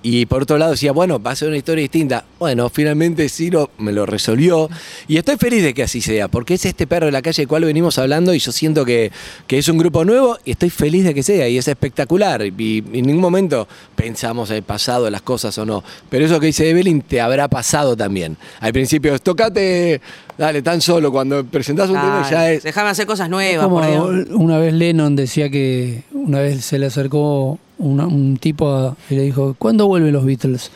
Y 0.02 0.26
por 0.28 0.44
otro 0.44 0.58
lado 0.58 0.72
decía, 0.72 0.92
bueno, 0.94 1.22
va 1.22 1.32
a 1.32 1.36
ser 1.36 1.50
una 1.50 1.58
historia 1.58 1.82
distinta. 1.82 2.24
Bueno, 2.40 2.70
finalmente 2.70 3.28
Ciro 3.28 3.72
me 3.80 3.92
lo 3.92 4.06
resolvió. 4.06 4.70
Y 5.08 5.18
estoy 5.18 5.36
feliz 5.36 5.62
de 5.62 5.74
que 5.74 5.84
así 5.84 6.02
sea, 6.02 6.30
porque 6.30 6.54
es 6.54 6.66
este 6.66 6.88
perro 6.88 7.08
de 7.08 7.12
la 7.12 7.22
calle 7.22 7.42
del 7.42 7.48
cual 7.48 7.66
venimos 7.66 7.98
hablando 7.98 8.34
y 8.34 8.40
yo 8.40 8.52
siento 8.52 8.86
que, 8.86 9.12
que 9.46 9.58
es 9.58 9.68
un 9.68 9.78
grupo 9.78 10.06
nuevo 10.06 10.38
y 10.46 10.52
estoy 10.52 10.70
feliz 10.70 11.04
de 11.04 11.14
que 11.14 11.24
sea 11.24 11.50
y 11.50 11.58
es 11.58 11.68
espectacular. 11.68 12.44
Y, 12.46 12.84
en 12.94 13.06
ningún 13.06 13.22
momento 13.22 13.68
pensamos 13.96 14.50
el 14.52 14.64
pasado 14.64 15.06
de 15.06 15.12
las 15.12 15.22
cosas 15.22 15.58
o 15.58 15.66
no. 15.66 15.84
Pero 16.10 16.26
eso 16.26 16.40
que 16.40 16.48
dice 16.48 16.70
Evelyn 16.70 17.02
te 17.02 17.20
habrá 17.20 17.48
pasado 17.50 17.98
también. 17.98 18.38
Al 18.62 18.72
principio, 18.72 19.20
tocate, 19.20 20.00
dale, 20.38 20.62
tan 20.62 20.80
solo 20.80 21.12
cuando 21.12 21.44
presentás 21.44 21.90
un 21.90 21.96
tema 21.96 22.26
ya 22.30 22.52
es... 22.52 22.64
Déjame 22.64 22.90
hacer 22.90 23.06
cosas 23.06 23.30
nuevas, 23.30 23.66
Como 23.66 23.82
por 23.82 23.90
Dios. 23.90 24.28
una 24.32 24.58
vez 24.60 24.74
Lennon 24.74 25.16
decía 25.16 25.50
que 25.50 26.04
una 26.14 26.40
vez 26.40 26.64
se 26.64 26.80
le 26.80 26.86
acercó 26.86 27.60
una- 27.80 28.06
un 28.08 28.38
tipo 28.38 28.70
a- 28.72 28.96
y 29.10 29.16
le 29.16 29.24
dijo, 29.24 29.56
¿cuándo 29.58 29.88
vuelven 29.88 30.14
los 30.14 30.24
Beatles? 30.26 30.72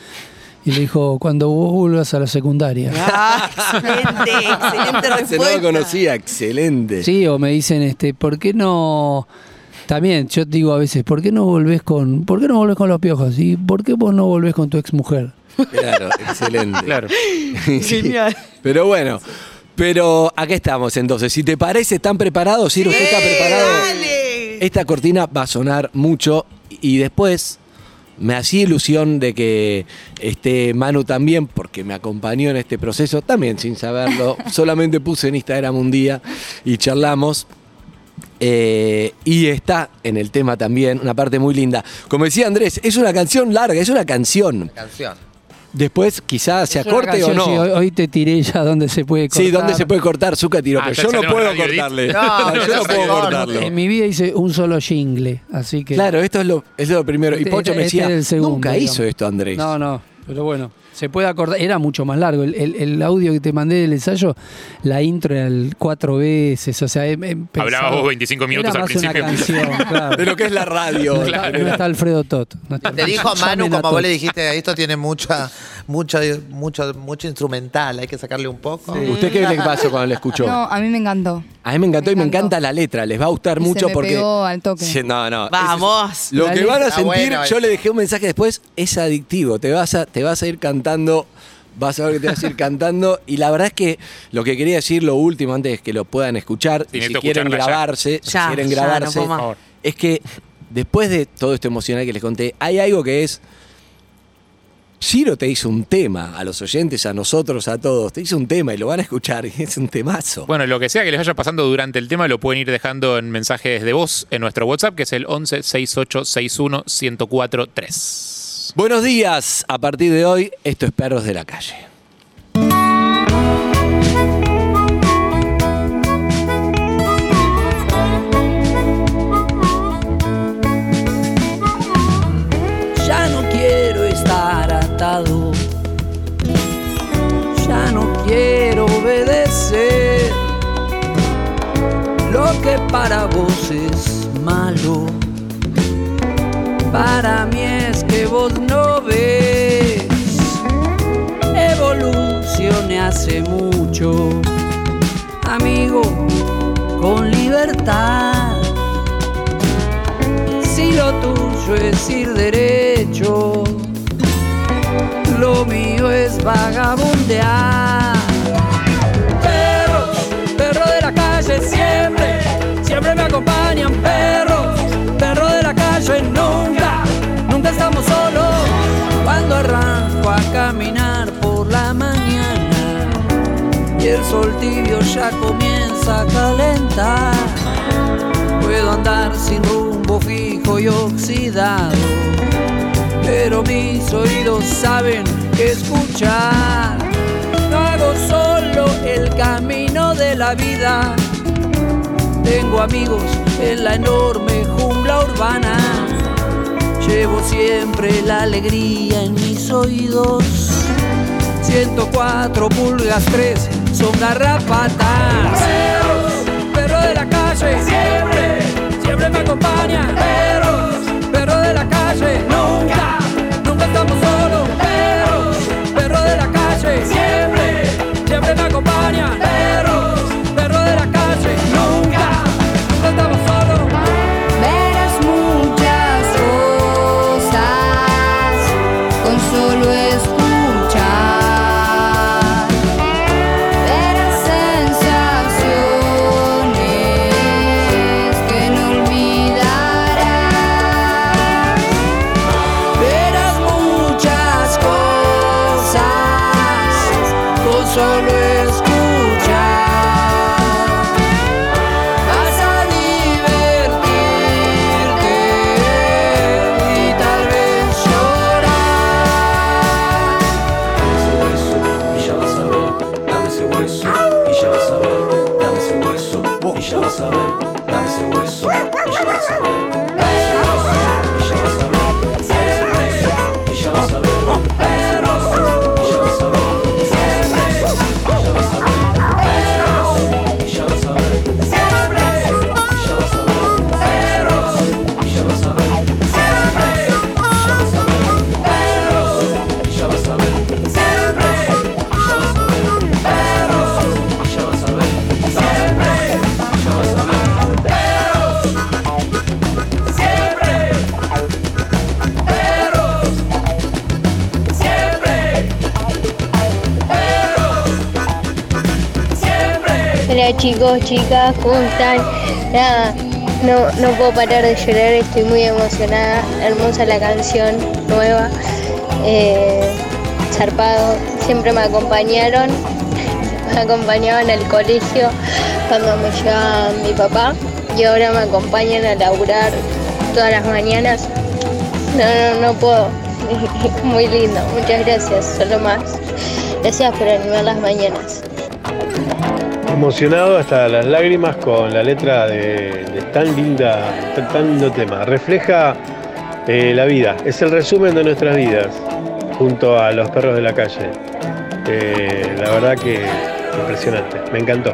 Y 0.66 0.72
le 0.72 0.80
dijo, 0.82 1.20
cuando 1.20 1.50
vos 1.50 1.74
vuelvas 1.74 2.14
a 2.14 2.20
la 2.20 2.28
secundaria. 2.28 2.92
Ah, 2.96 3.50
excelente, 3.54 4.32
excelente 4.32 5.02
Se 5.04 5.10
no 5.10 5.16
respuesta. 5.44 5.56
lo 5.58 5.62
conocía, 5.62 6.16
excelente. 6.16 7.04
Sí, 7.04 7.28
o 7.28 7.38
me 7.38 7.50
dicen, 7.52 7.82
este, 7.82 8.14
¿por 8.14 8.40
qué 8.40 8.54
no? 8.54 9.28
También, 9.88 10.30
yo 10.30 10.46
digo 10.46 10.72
a 10.74 10.78
veces, 10.78 11.04
¿por 11.04 11.22
qué 11.22 11.32
no 11.34 11.44
volvés 11.46 11.84
con, 11.84 12.24
¿por 12.24 12.40
qué 12.40 12.48
no 12.48 12.56
volvés 12.56 12.78
con 12.78 12.88
los 12.88 13.00
piojos? 13.02 13.38
¿Y 13.38 13.58
por 13.58 13.84
qué 13.84 13.94
vos 13.94 14.14
no 14.14 14.26
volvés 14.28 14.54
con 14.54 14.70
tu 14.70 14.78
ex 14.78 14.94
mujer? 14.94 15.32
Claro, 15.72 16.08
excelente. 16.28 16.80
Claro. 16.86 17.08
Sí. 17.66 17.82
Genial. 17.82 18.36
Pero 18.62 18.86
bueno, 18.88 19.20
pero 19.76 20.32
acá 20.36 20.54
estamos 20.54 20.96
entonces. 20.96 21.34
Si 21.34 21.44
te 21.44 21.58
parece, 21.58 21.96
¿están 21.96 22.18
preparados? 22.18 22.74
Ciro, 22.74 22.90
¿usted 22.90 23.04
está 23.04 23.18
preparado? 23.18 23.68
dale. 23.86 24.66
Esta 24.66 24.86
cortina 24.86 25.26
va 25.26 25.42
a 25.42 25.48
sonar 25.48 25.90
mucho 25.94 26.46
y 26.82 26.98
después 26.98 27.60
me 28.18 28.36
hacía 28.36 28.64
ilusión 28.64 29.20
de 29.20 29.34
que 29.34 29.86
esté 30.20 30.74
Manu 30.74 31.04
también, 31.04 31.48
porque 31.48 31.84
me 31.84 31.94
acompañó 31.94 32.50
en 32.50 32.58
este 32.58 32.78
proceso, 32.78 33.22
también 33.22 33.58
sin 33.58 33.76
saberlo. 33.76 34.38
Solamente 34.52 35.00
puse 35.00 35.28
en 35.30 35.36
Instagram 35.36 35.76
un 35.76 35.92
día 35.92 36.22
y 36.64 36.78
charlamos. 36.78 37.48
Eh, 38.40 39.14
y 39.24 39.48
está 39.48 39.90
en 40.04 40.18
el 40.18 40.30
tema 40.30 40.58
también, 40.58 41.00
una 41.02 41.14
parte 41.14 41.40
muy 41.40 41.54
linda. 41.54 41.84
Como 42.08 42.26
decía 42.26 42.46
Andrés, 42.46 42.80
es 42.84 42.98
una 42.98 43.14
canción 43.14 43.54
larga, 43.54 43.80
es 43.80 43.90
una 43.90 44.06
canción. 44.06 44.70
Canción. 44.76 45.33
Después 45.74 46.22
quizás 46.22 46.70
se 46.70 46.80
acorte 46.80 47.24
o 47.24 47.34
no. 47.34 47.46
sí, 47.46 47.52
hoy, 47.52 47.70
hoy 47.72 47.92
te 47.92 48.08
tiré 48.08 48.40
ya 48.44 48.64
donde 48.64 48.88
se 48.88 49.06
puede 49.06 49.28
cortar. 49.28 49.44
Sí, 49.46 49.52
¿dónde 49.52 49.74
se 49.74 49.86
puede 49.88 50.02
cortar? 50.02 50.36
Zucca 50.38 50.62
tiro, 50.62 50.80
Ah, 50.82 50.90
pero 50.96 51.04
yo 51.12 51.22
no 51.22 51.28
puedo 51.34 51.56
cortarle. 51.56 52.08
No, 52.14 52.56
yo 52.56 52.68
ya 52.68 52.78
no 52.78 52.84
puedo 52.84 53.08
corta. 53.08 53.22
cortarlo. 53.22 53.60
En 53.60 53.74
mi 53.74 53.88
vida 53.88 54.06
hice 54.06 54.34
un 54.36 54.54
solo 54.54 54.80
jingle, 54.80 55.42
así 55.52 55.84
que... 55.84 55.96
Claro, 55.96 56.20
esto 56.22 56.42
es 56.42 56.46
lo, 56.46 56.64
es 56.78 56.90
lo 56.90 57.04
primero. 57.04 57.36
Y 57.36 57.40
Este- 57.40 57.50
Pocho 57.52 57.72
me 57.74 57.84
este 57.86 57.98
decía, 57.98 58.06
es 58.06 58.12
el 58.12 58.26
segundo, 58.26 58.50
nunca 58.52 58.72
digamos. 58.74 58.94
hizo 58.94 59.04
esto 59.04 59.26
Andrés. 59.26 59.58
No, 59.58 59.80
no, 59.80 60.00
pero 60.28 60.44
bueno, 60.44 60.72
se 60.94 61.10
puede 61.10 61.28
acordar. 61.28 61.60
Era 61.60 61.78
mucho 61.80 62.06
más 62.06 62.18
largo. 62.18 62.44
El, 62.44 62.56
el- 62.56 62.76
el 62.76 63.02
audio 63.02 63.34
que 63.34 63.40
te 63.40 63.52
mandé 63.52 63.76
del 63.76 63.94
ensayo, 63.94 64.36
la 64.84 65.02
intro 65.02 65.36
era 65.36 65.48
el 65.48 65.74
cuatro 65.78 66.18
veces. 66.18 66.82
O 66.82 66.88
sea, 66.88 67.04
pensaba- 67.52 67.92
vos 67.92 68.08
25 68.08 68.48
minutos 68.48 68.72
era 68.74 68.84
al 68.84 68.88
principio. 68.88 69.22
canción, 69.26 69.68
claro. 69.90 70.16
De 70.18 70.26
lo 70.26 70.36
que 70.36 70.46
es 70.46 70.52
la 70.52 70.66
radio. 70.66 71.16
No 71.16 71.24
está- 71.26 71.52
No 71.52 71.68
está 71.68 71.86
Alfredo 71.86 72.24
Tot. 72.24 72.54
no 72.70 72.76
está- 72.78 72.92
Te 72.92 73.06
dijo 73.06 73.36
Manu, 73.38 73.70
como 73.70 73.92
vos 73.92 74.02
le 74.02 74.10
dijiste, 74.10 74.58
esto 74.58 74.76
tiene 74.76 74.96
mucha, 74.96 75.50
mucha, 75.88 76.20
mucho, 76.50 76.94
mucho 76.94 77.28
instrumental, 77.28 78.00
hay 78.00 78.08
que 78.08 78.18
sacarle 78.18 78.48
un 78.48 78.58
poco. 78.60 78.94
¿Usted 78.94 79.32
qué 79.32 79.48
le 79.48 79.56
pasó 79.58 79.90
cuando 79.90 80.08
le 80.08 80.14
escuchó? 80.16 80.46
No, 80.46 80.64
a 80.64 80.80
mí 80.80 80.90
me 80.90 80.98
encantó. 80.98 81.44
A 81.64 81.72
mí 81.74 81.80
me 81.80 81.88
encantó 81.88 82.12
y 82.12 82.16
me 82.16 82.24
encanta 82.24 82.60
la 82.60 82.72
letra. 82.72 83.06
Les 83.06 83.20
va 83.20 83.26
a 83.26 83.30
gustar 83.30 83.58
Y 83.60 83.62
se 83.64 83.68
mucho 83.68 83.88
me 83.88 83.94
porque. 83.94 84.10
pegó 84.16 84.44
al 84.46 84.62
toque. 84.62 84.86
Sí, 84.86 85.02
no, 85.04 85.30
no. 85.30 85.50
Vamos. 85.50 86.30
Lo 86.32 86.46
La 86.48 86.54
que 86.54 86.60
letra- 86.62 86.74
van 86.74 86.84
a 86.84 86.92
sentir, 86.92 87.30
bueno 87.30 87.46
yo 87.46 87.60
le 87.60 87.68
dejé 87.70 87.90
un 87.90 87.98
mensaje 87.98 88.26
después, 88.26 88.62
es 88.76 88.98
adictivo. 88.98 89.60
Te 89.60 89.72
vas 89.72 89.94
a, 89.96 90.06
te 90.06 90.24
vas 90.24 90.42
a 90.44 90.48
ir 90.48 90.60
cantando, 90.60 91.26
vas 91.78 92.00
a 92.00 92.06
ver 92.06 92.14
que 92.16 92.20
te 92.22 92.28
vas 92.28 92.44
a 92.44 92.48
ir 92.48 92.56
cantando. 92.56 93.20
Y 93.26 93.38
la 93.38 93.52
verdad 93.52 93.68
es 93.68 93.74
que 93.74 94.00
lo 94.32 94.44
que 94.44 94.56
quería 94.58 94.76
decir, 94.76 95.04
lo 95.04 95.16
último, 95.16 95.54
antes 95.54 95.82
que 95.82 95.94
lo 95.94 96.06
puedan 96.06 96.36
escuchar, 96.36 96.88
y 96.92 97.02
si 97.02 97.14
quieren 97.14 97.48
escucharla 97.48 97.58
ya. 97.58 97.66
grabarse, 97.66 98.22
si 98.24 98.32
quieren 98.38 98.70
ya, 98.70 98.76
no 98.76 98.82
grabarse, 99.12 99.58
es 99.84 99.96
que 99.96 100.22
después 100.70 101.10
de 101.10 101.26
todo 101.26 101.54
esto 101.54 101.68
emocional 101.68 102.06
que 102.06 102.14
les 102.14 102.22
conté, 102.22 102.56
hay 102.60 102.80
algo 102.80 103.04
que 103.04 103.24
es. 103.24 103.42
Ciro 105.04 105.36
te 105.36 105.48
hizo 105.48 105.68
un 105.68 105.84
tema 105.84 106.38
a 106.38 106.46
los 106.46 106.62
oyentes, 106.62 107.06
a 107.06 107.14
nosotros, 107.14 107.68
a 107.68 107.78
todos. 107.78 108.14
Te 108.14 108.22
hizo 108.22 108.38
un 108.38 108.48
tema 108.48 108.74
y 108.74 108.78
lo 108.78 108.88
van 108.88 109.02
a 109.02 109.04
escuchar 109.04 109.46
y 109.46 109.52
es 109.58 109.78
un 109.78 109.90
temazo. 109.90 110.46
Bueno, 110.46 110.66
lo 110.66 110.80
que 110.80 110.88
sea 110.88 111.04
que 111.04 111.12
les 111.12 111.20
vaya 111.20 111.34
pasando 111.34 111.66
durante 111.66 112.00
el 112.00 112.08
tema 112.08 112.28
lo 112.30 112.40
pueden 112.40 112.62
ir 112.62 112.72
dejando 112.72 113.18
en 113.18 113.30
mensajes 113.30 113.84
de 113.84 113.94
voz 113.94 114.26
en 114.32 114.42
nuestro 114.42 114.66
WhatsApp, 114.66 114.96
que 114.96 115.04
es 115.04 115.12
el 115.12 115.26
11 115.28 115.62
68 115.62 116.26
61 116.26 116.84
104 116.88 117.68
3. 117.68 118.74
Buenos 118.76 119.04
días. 119.04 119.66
A 119.68 119.78
partir 119.78 120.14
de 120.14 120.26
hoy, 120.26 120.52
esto 120.64 120.86
es 120.86 120.94
Perros 120.94 121.26
de 121.26 121.34
la 121.34 121.44
Calle. 121.44 121.93
Ya 137.68 137.92
no 137.92 138.12
quiero 138.26 138.86
obedecer. 138.86 140.32
Lo 142.32 142.46
que 142.64 142.80
para 142.92 143.26
vos 143.28 143.70
es 143.70 144.28
malo. 144.44 145.06
Para 146.92 147.46
mí 147.46 147.62
es 147.62 148.04
que 148.06 148.26
vos 148.26 148.60
no 148.60 149.04
ves. 149.04 150.08
Evolucioné 151.54 153.00
hace 153.00 153.42
mucho. 153.42 154.32
Amigo, 155.48 156.02
con 157.00 157.30
libertad. 157.30 158.58
Si 160.64 160.94
lo 160.94 161.14
tuyo 161.22 161.76
es 161.76 162.10
ir 162.10 162.34
derecho, 162.34 162.73
lo 165.40 165.66
mío 165.66 166.12
es 166.12 166.42
vagabundear. 166.44 168.16
Perros, 169.42 170.18
perros 170.58 170.90
de 170.90 171.02
la 171.02 171.14
calle 171.14 171.60
siempre, 171.62 172.40
siempre 172.84 173.16
me 173.16 173.24
acompañan. 173.24 173.94
Perros, 174.02 174.80
perros 175.18 175.52
de 175.52 175.64
la 175.64 175.74
calle 175.74 176.22
nunca, 176.22 177.04
nunca 177.50 177.70
estamos 177.70 178.06
solos. 178.06 178.54
Cuando 179.24 179.56
arranco 179.56 180.30
a 180.30 180.42
caminar 180.52 181.32
por 181.42 181.68
la 181.68 181.94
mañana 181.94 182.78
y 184.00 184.08
el 184.08 184.24
sol 184.26 184.54
tibio 184.60 185.00
ya 185.00 185.30
comienza 185.32 186.22
a 186.22 186.26
calentar. 186.26 187.34
Puedo 188.62 188.92
andar 188.92 189.36
sin 189.36 189.64
rumbo 189.64 190.20
fijo 190.20 190.80
y 190.80 190.88
oxidado, 190.88 191.96
pero 193.24 193.64
mis 193.64 194.14
oídos 194.14 194.66
saben 194.66 195.24
que 195.56 195.72
escuchar. 195.72 196.98
No 197.70 197.78
hago 197.80 198.14
solo 198.28 198.86
el 199.06 199.30
camino 199.36 200.14
de 200.14 200.36
la 200.36 200.54
vida, 200.56 201.16
tengo 202.44 202.82
amigos 202.82 203.24
en 203.62 203.84
la 203.84 203.96
enorme 203.96 204.66
jungla 204.66 205.24
urbana. 205.24 205.78
Llevo 207.08 207.42
siempre 207.44 208.22
la 208.22 208.44
alegría 208.44 209.24
en 209.24 209.34
mis 209.34 209.70
oídos. 209.72 210.44
104 211.64 212.70
pulgas 212.70 213.24
3 213.26 213.70
son 213.94 214.12
garrapatas. 214.20 215.60
Perro 216.74 217.02
de 217.02 217.14
la 217.14 217.28
calle, 217.28 217.84
siempre, 217.84 218.60
siempre 219.02 219.30
me 219.30 219.40
acompañan. 219.40 220.16
Perros, 220.16 220.96
perros 221.32 221.62
de 221.62 221.74
la 221.74 221.88
calle, 221.88 222.40
nunca, 222.50 222.63
chicos, 320.64 320.98
chicas, 321.02 321.54
¿cómo 321.62 321.76
están? 321.76 322.20
Nada, 322.72 323.14
no, 323.64 323.92
no 324.00 324.16
puedo 324.16 324.32
parar 324.32 324.64
de 324.64 324.74
llorar, 324.74 325.12
estoy 325.12 325.44
muy 325.44 325.64
emocionada. 325.64 326.42
Hermosa 326.62 327.06
la 327.06 327.20
canción 327.20 327.76
nueva. 328.08 328.50
Eh, 329.26 329.94
zarpado, 330.54 331.18
siempre 331.46 331.74
me 331.74 331.82
acompañaron, 331.82 332.70
me 333.76 333.82
acompañaban 333.82 334.50
al 334.50 334.66
colegio 334.70 335.28
cuando 335.90 336.16
me 336.16 336.32
llevaba 336.32 336.92
mi 337.06 337.12
papá 337.12 337.54
y 337.98 338.04
ahora 338.06 338.32
me 338.32 338.40
acompañan 338.40 339.04
a 339.04 339.16
laburar 339.16 339.70
todas 340.34 340.50
las 340.50 340.66
mañanas. 340.66 341.28
No, 342.16 342.62
no, 342.62 342.68
no 342.68 342.74
puedo. 342.80 343.10
Muy 344.06 344.28
lindo, 344.28 344.62
muchas 344.80 345.06
gracias, 345.06 345.58
solo 345.58 345.78
más. 345.80 346.00
Gracias 346.82 347.14
por 347.18 347.28
animar 347.28 347.66
las 347.66 347.80
mañanas. 347.80 348.43
Emocionado 349.94 350.58
hasta 350.58 350.88
las 350.88 351.06
lágrimas 351.06 351.56
con 351.58 351.94
la 351.94 352.02
letra 352.02 352.48
de, 352.48 353.06
tan 353.32 353.56
linda, 353.56 354.34
tan, 354.36 354.50
tan 354.50 354.68
lindo 354.68 354.92
tema. 354.92 355.24
Refleja 355.24 355.96
eh, 356.68 356.94
la 356.96 357.06
vida, 357.06 357.38
es 357.46 357.62
el 357.62 357.70
resumen 357.70 358.16
de 358.16 358.24
nuestras 358.24 358.58
vidas 358.58 358.88
junto 359.58 360.00
a 360.00 360.12
los 360.12 360.32
perros 360.32 360.56
de 360.56 360.62
la 360.62 360.74
calle. 360.74 361.12
Eh, 361.88 362.56
la 362.58 362.72
verdad 362.72 362.98
que 362.98 363.20
impresionante, 363.80 364.42
me 364.52 364.60
encantó. 364.60 364.94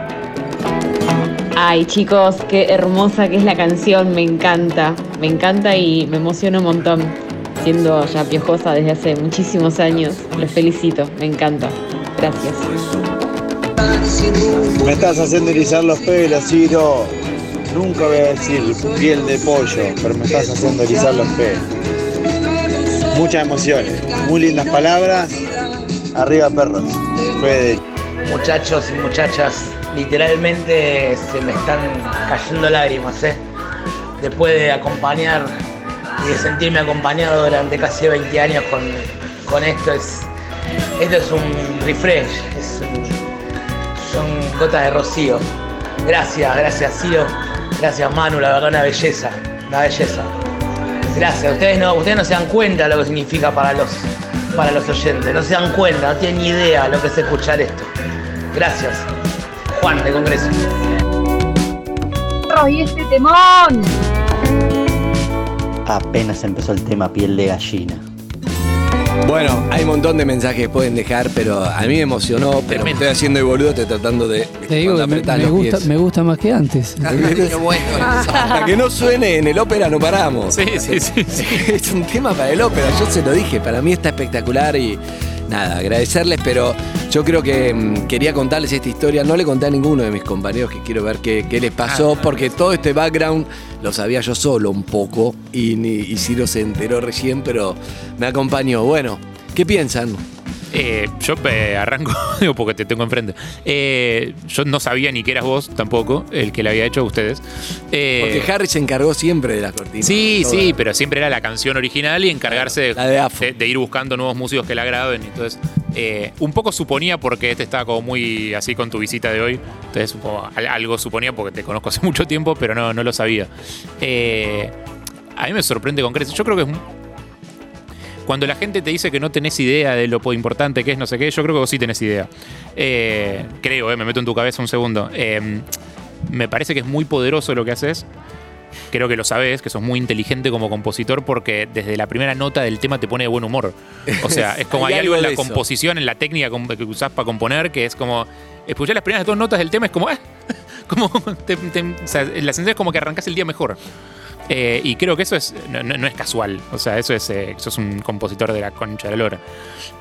Ay 1.56 1.86
chicos, 1.86 2.36
qué 2.50 2.66
hermosa 2.66 3.30
que 3.30 3.38
es 3.38 3.44
la 3.46 3.56
canción, 3.56 4.14
me 4.14 4.22
encanta, 4.22 4.94
me 5.22 5.28
encanta 5.28 5.78
y 5.78 6.08
me 6.08 6.18
emociona 6.18 6.60
un 6.60 6.66
montón. 6.66 7.02
Siendo 7.64 8.06
ya 8.06 8.26
piojosa 8.26 8.74
desde 8.74 8.92
hace 8.92 9.16
muchísimos 9.16 9.80
años, 9.80 10.18
los 10.38 10.52
felicito, 10.52 11.10
me 11.20 11.26
encanta. 11.26 11.70
Gracias. 12.18 13.29
Me 14.86 14.92
estás 14.94 15.20
haciendo 15.20 15.52
erizar 15.52 15.84
los 15.84 16.00
pelos, 16.00 16.46
Ciro. 16.46 17.06
Nunca 17.74 18.08
voy 18.08 18.18
a 18.18 18.34
decir 18.34 18.76
piel 18.98 19.26
de 19.26 19.38
pollo, 19.40 19.94
pero 20.02 20.16
me 20.16 20.26
estás 20.26 20.50
haciendo 20.50 20.84
erizar 20.84 21.14
los 21.14 21.28
pelos. 21.30 21.60
Muchas 23.18 23.46
emociones, 23.46 24.02
muy 24.28 24.42
lindas 24.42 24.68
palabras. 24.68 25.30
Arriba 26.16 26.50
perros. 26.50 26.84
Fede. 27.42 27.80
Muchachos 28.32 28.86
y 28.90 29.00
muchachas, 29.00 29.66
literalmente 29.96 31.18
se 31.32 31.42
me 31.42 31.52
están 31.52 31.80
cayendo 32.28 32.70
lágrimas, 32.70 33.24
¿eh? 33.24 33.36
Después 34.22 34.54
de 34.54 34.72
acompañar 34.72 35.46
y 36.26 36.30
de 36.30 36.38
sentirme 36.38 36.80
acompañado 36.80 37.46
durante 37.46 37.78
casi 37.78 38.08
20 38.08 38.40
años 38.40 38.64
con, 38.70 38.82
con 39.46 39.64
esto, 39.64 39.94
es, 39.94 40.20
esto 41.00 41.18
es 41.18 41.32
un 41.32 41.86
refresh, 41.86 42.28
son 44.60 44.68
gotas 44.68 44.84
de 44.84 44.92
rocío. 44.92 45.40
Gracias, 46.06 46.56
gracias 46.56 47.02
Ciro, 47.02 47.26
gracias 47.80 48.16
Manu, 48.16 48.40
la 48.40 48.54
verdad 48.54 48.70
una 48.70 48.82
belleza, 48.84 49.30
una 49.68 49.82
belleza. 49.82 50.24
Gracias, 51.16 51.54
ustedes 51.54 51.80
no, 51.80 51.94
ustedes 51.96 52.18
no 52.18 52.24
se 52.24 52.34
dan 52.34 52.46
cuenta 52.46 52.84
de 52.84 52.90
lo 52.90 52.98
que 53.00 53.06
significa 53.06 53.52
para 53.52 53.74
los, 53.74 53.90
para 54.56 54.72
los 54.72 54.88
oyentes, 54.88 55.34
no 55.34 55.42
se 55.44 55.54
dan 55.54 55.72
cuenta, 55.74 56.14
no 56.14 56.20
tienen 56.20 56.42
ni 56.42 56.48
idea 56.50 56.88
lo 56.88 57.02
que 57.02 57.08
es 57.08 57.18
escuchar 57.18 57.60
esto. 57.62 57.84
Gracias. 58.56 58.98
Juan 59.82 60.04
de 60.04 60.12
Congreso. 60.12 60.50
y 62.70 62.82
este 62.82 63.04
temón. 63.06 63.82
Apenas 65.88 66.44
empezó 66.44 66.72
el 66.74 66.84
tema 66.84 67.12
piel 67.12 67.36
de 67.36 67.48
gallina. 67.48 68.09
Bueno, 69.28 69.68
hay 69.70 69.84
un 69.84 69.90
montón 69.90 70.18
de 70.18 70.26
mensajes 70.26 70.62
que 70.62 70.70
pueden 70.70 70.96
dejar, 70.96 71.30
pero 71.36 71.64
a 71.64 71.82
mí 71.82 71.88
me 71.96 72.02
emocionó, 72.02 72.64
pero 72.68 72.84
me 72.84 72.92
estoy 72.92 73.08
haciendo 73.08 73.40
el 73.40 73.46
boludo, 73.46 73.70
estoy 73.70 73.86
tratando 73.86 74.28
de 74.28 74.48
Te 74.68 74.76
digo 74.76 74.96
me, 75.08 75.08
me 75.22 75.38
los 75.38 75.52
gusta, 75.52 75.78
pies. 75.78 75.86
me 75.88 75.98
gusta 75.98 76.24
más 76.24 76.38
que 76.38 76.52
antes. 76.52 76.96
Hasta 78.02 78.66
que 78.66 78.76
no 78.76 78.90
suene 78.90 79.38
en 79.38 79.48
el 79.48 79.60
ópera 79.60 79.90
no 79.90 80.00
paramos. 80.00 80.56
Sí, 80.56 80.66
sí, 80.80 81.00
sí, 81.00 81.26
sí. 81.28 81.46
Es 81.74 81.92
un 81.92 82.04
tema 82.04 82.32
para 82.34 82.52
el 82.52 82.62
ópera, 82.62 82.88
yo 83.00 83.06
se 83.06 83.22
lo 83.22 83.32
dije, 83.32 83.60
para 83.60 83.82
mí 83.82 83.94
está 83.94 84.10
espectacular 84.10 84.76
y 84.76 84.98
nada, 85.50 85.78
agradecerles, 85.80 86.40
pero 86.44 86.76
yo 87.10 87.24
creo 87.24 87.42
que 87.42 87.74
mm, 87.74 88.08
quería 88.08 88.34
contarles 88.34 88.72
esta 88.72 88.88
historia, 88.88 89.24
no 89.24 89.36
le 89.36 89.44
conté 89.44 89.66
a 89.66 89.70
ninguno 89.70 90.04
de 90.04 90.12
mis 90.12 90.24
compañeros 90.24 90.72
que 90.72 90.82
quiero 90.84 91.04
ver 91.04 91.18
qué, 91.18 91.46
qué 91.50 91.60
les 91.60 91.72
pasó, 91.72 92.18
porque 92.22 92.50
todo 92.50 92.72
este 92.72 92.94
background 92.94 93.46
lo 93.82 93.92
sabía 93.92 94.22
yo 94.22 94.36
solo 94.36 94.70
un 94.72 94.84
poco 94.84 95.36
y, 95.52 95.76
ni, 95.76 95.90
y 95.90 96.18
Ciro 96.18 96.48
se 96.48 96.62
enteró 96.62 97.02
recién, 97.02 97.42
pero 97.42 97.76
me 98.18 98.28
acompañó. 98.28 98.84
Bueno, 98.84 99.18
¿qué 99.56 99.66
piensan? 99.66 100.16
Eh, 100.72 101.08
yo 101.22 101.34
eh, 101.46 101.76
arranco, 101.78 102.12
digo, 102.40 102.54
porque 102.54 102.74
te 102.76 102.86
tengo 102.86 103.04
enfrente. 103.04 103.34
Eh, 103.66 104.34
yo 104.48 104.66
no 104.66 104.80
sabía 104.80 105.12
ni 105.12 105.24
que 105.24 105.32
eras 105.32 105.44
vos 105.44 105.70
tampoco, 105.76 106.26
el 106.32 106.52
que 106.52 106.62
le 106.64 106.70
había 106.70 106.86
hecho 106.86 107.02
a 107.02 107.04
ustedes. 107.04 107.42
Porque 107.84 108.44
Harry 108.48 108.68
se 108.68 108.78
encargó 108.80 109.14
siempre 109.14 109.56
de 109.56 109.62
las 109.62 109.74
cortinas. 109.74 110.06
Sí, 110.06 110.44
sí, 110.46 110.74
pero 110.78 110.94
siempre 110.94 111.20
era 111.20 111.30
la 111.30 111.42
canción 111.42 111.76
original 111.78 112.24
y 112.24 112.30
encargarse 112.30 112.94
de, 112.94 112.94
de- 112.94 113.52
de 113.54 113.68
ir 113.68 113.78
buscando 113.78 114.16
nuevos 114.18 114.36
músicos 114.36 114.68
que 114.68 114.76
la 114.76 114.86
graben. 114.86 115.24
Entonces, 115.24 115.60
un 116.40 116.54
poco 116.54 116.72
suponía 116.72 117.18
porque 117.18 117.52
este 117.52 117.64
estaba 117.64 117.86
como 117.86 118.02
muy 118.04 118.54
así 118.54 118.76
con 118.76 118.90
tu 118.90 119.00
visita 119.00 119.32
de 119.34 119.42
hoy. 119.42 119.60
Entonces, 119.88 120.16
algo 120.70 120.98
suponía 120.98 121.34
porque 121.34 121.52
te 121.56 121.64
conozco 121.64 121.90
hace 121.90 122.02
mucho 122.04 122.26
tiempo, 122.28 122.54
pero 122.56 122.76
no, 122.76 122.94
no 122.94 123.04
lo 123.04 123.12
sabía. 123.12 123.48
A 125.36 125.48
mí 125.48 125.54
me 125.54 125.64
sorprende 125.64 126.02
con 126.02 126.14
creces. 126.14 126.34
Yo 126.34 126.44
creo 126.44 126.56
que 126.58 126.64
es 126.64 126.68
cuando 128.30 128.46
la 128.46 128.54
gente 128.54 128.84
te 128.84 128.92
dice 128.92 129.10
que 129.10 129.20
no 129.20 129.32
tenés 129.32 129.60
idea 129.60 129.96
de 129.96 130.08
lo 130.08 130.20
po- 130.20 130.34
importante 130.34 130.84
que 130.84 130.92
es 130.92 131.00
no 131.00 131.08
sé 131.08 131.18
qué, 131.18 131.32
yo 131.32 131.42
creo 131.42 131.56
que 131.56 131.60
vos 131.62 131.70
sí 131.72 131.80
tenés 131.80 132.00
idea. 132.04 132.30
Eh, 132.76 133.44
creo, 133.64 133.92
eh, 133.92 133.98
me 133.98 134.06
meto 134.06 134.20
en 134.20 134.26
tu 134.28 134.36
cabeza 134.36 134.62
un 134.62 134.68
segundo. 134.68 135.10
Eh, 135.16 135.62
me 136.30 136.48
parece 136.48 136.76
que 136.76 136.82
es 136.82 136.86
muy 136.86 137.06
poderoso 137.06 137.56
lo 137.56 137.66
que 137.66 137.72
haces. 137.72 138.06
Creo 138.92 139.08
que 139.08 139.16
lo 139.16 139.24
sabes, 139.24 139.64
que 139.64 139.72
sos 139.72 139.82
muy 139.82 139.98
inteligente 139.98 140.52
como 140.52 140.70
compositor 140.70 141.26
porque 141.26 141.68
desde 141.74 141.98
la 141.98 142.06
primera 142.06 142.36
nota 142.36 142.62
del 142.62 142.78
tema 142.78 143.00
te 143.00 143.08
pone 143.08 143.24
de 143.24 143.28
buen 143.30 143.44
humor. 143.44 143.74
O 144.24 144.30
sea, 144.30 144.54
es 144.60 144.68
como 144.68 144.86
Hay 144.86 144.94
hay, 144.94 145.00
algo 145.00 145.16
en 145.16 145.24
la 145.24 145.30
eso. 145.30 145.38
composición, 145.42 145.98
en 145.98 146.06
la 146.06 146.14
técnica 146.14 146.52
que 146.78 146.84
usás 146.84 147.12
para 147.12 147.26
componer, 147.26 147.72
que 147.72 147.86
es 147.86 147.96
como. 147.96 148.28
Escuchar 148.68 148.94
las 148.94 149.04
primeras 149.04 149.26
dos 149.26 149.36
notas 149.38 149.58
del 149.58 149.72
tema 149.72 149.88
es 149.88 149.92
como. 149.92 150.08
ah, 150.08 150.20
como 150.88 151.10
te- 151.48 151.58
te- 151.58 151.82
o 151.82 152.06
sea, 152.08 152.26
la 152.26 152.54
sensación 152.54 152.70
es 152.70 152.76
como 152.76 152.92
que 152.92 153.00
arrancás 153.00 153.26
el 153.26 153.34
día 153.34 153.44
mejor. 153.46 153.76
Eh, 154.50 154.82
y 154.84 154.96
creo 154.96 155.16
que 155.16 155.24
eso 155.24 155.36
es 155.36 155.54
no, 155.70 155.84
no- 155.84 155.96
no 155.98 156.08
es 156.08 156.14
casual. 156.16 156.60
O 156.72 156.78
sea, 156.80 156.98
eso 156.98 157.14
es, 157.14 157.30
eh, 157.30 157.54
sos 157.58 157.78
un 157.78 158.00
compositor 158.00 158.52
de 158.52 158.62
la 158.62 158.72
concha 158.72 159.08
de 159.08 159.12
la 159.16 159.24
lora. 159.24 159.40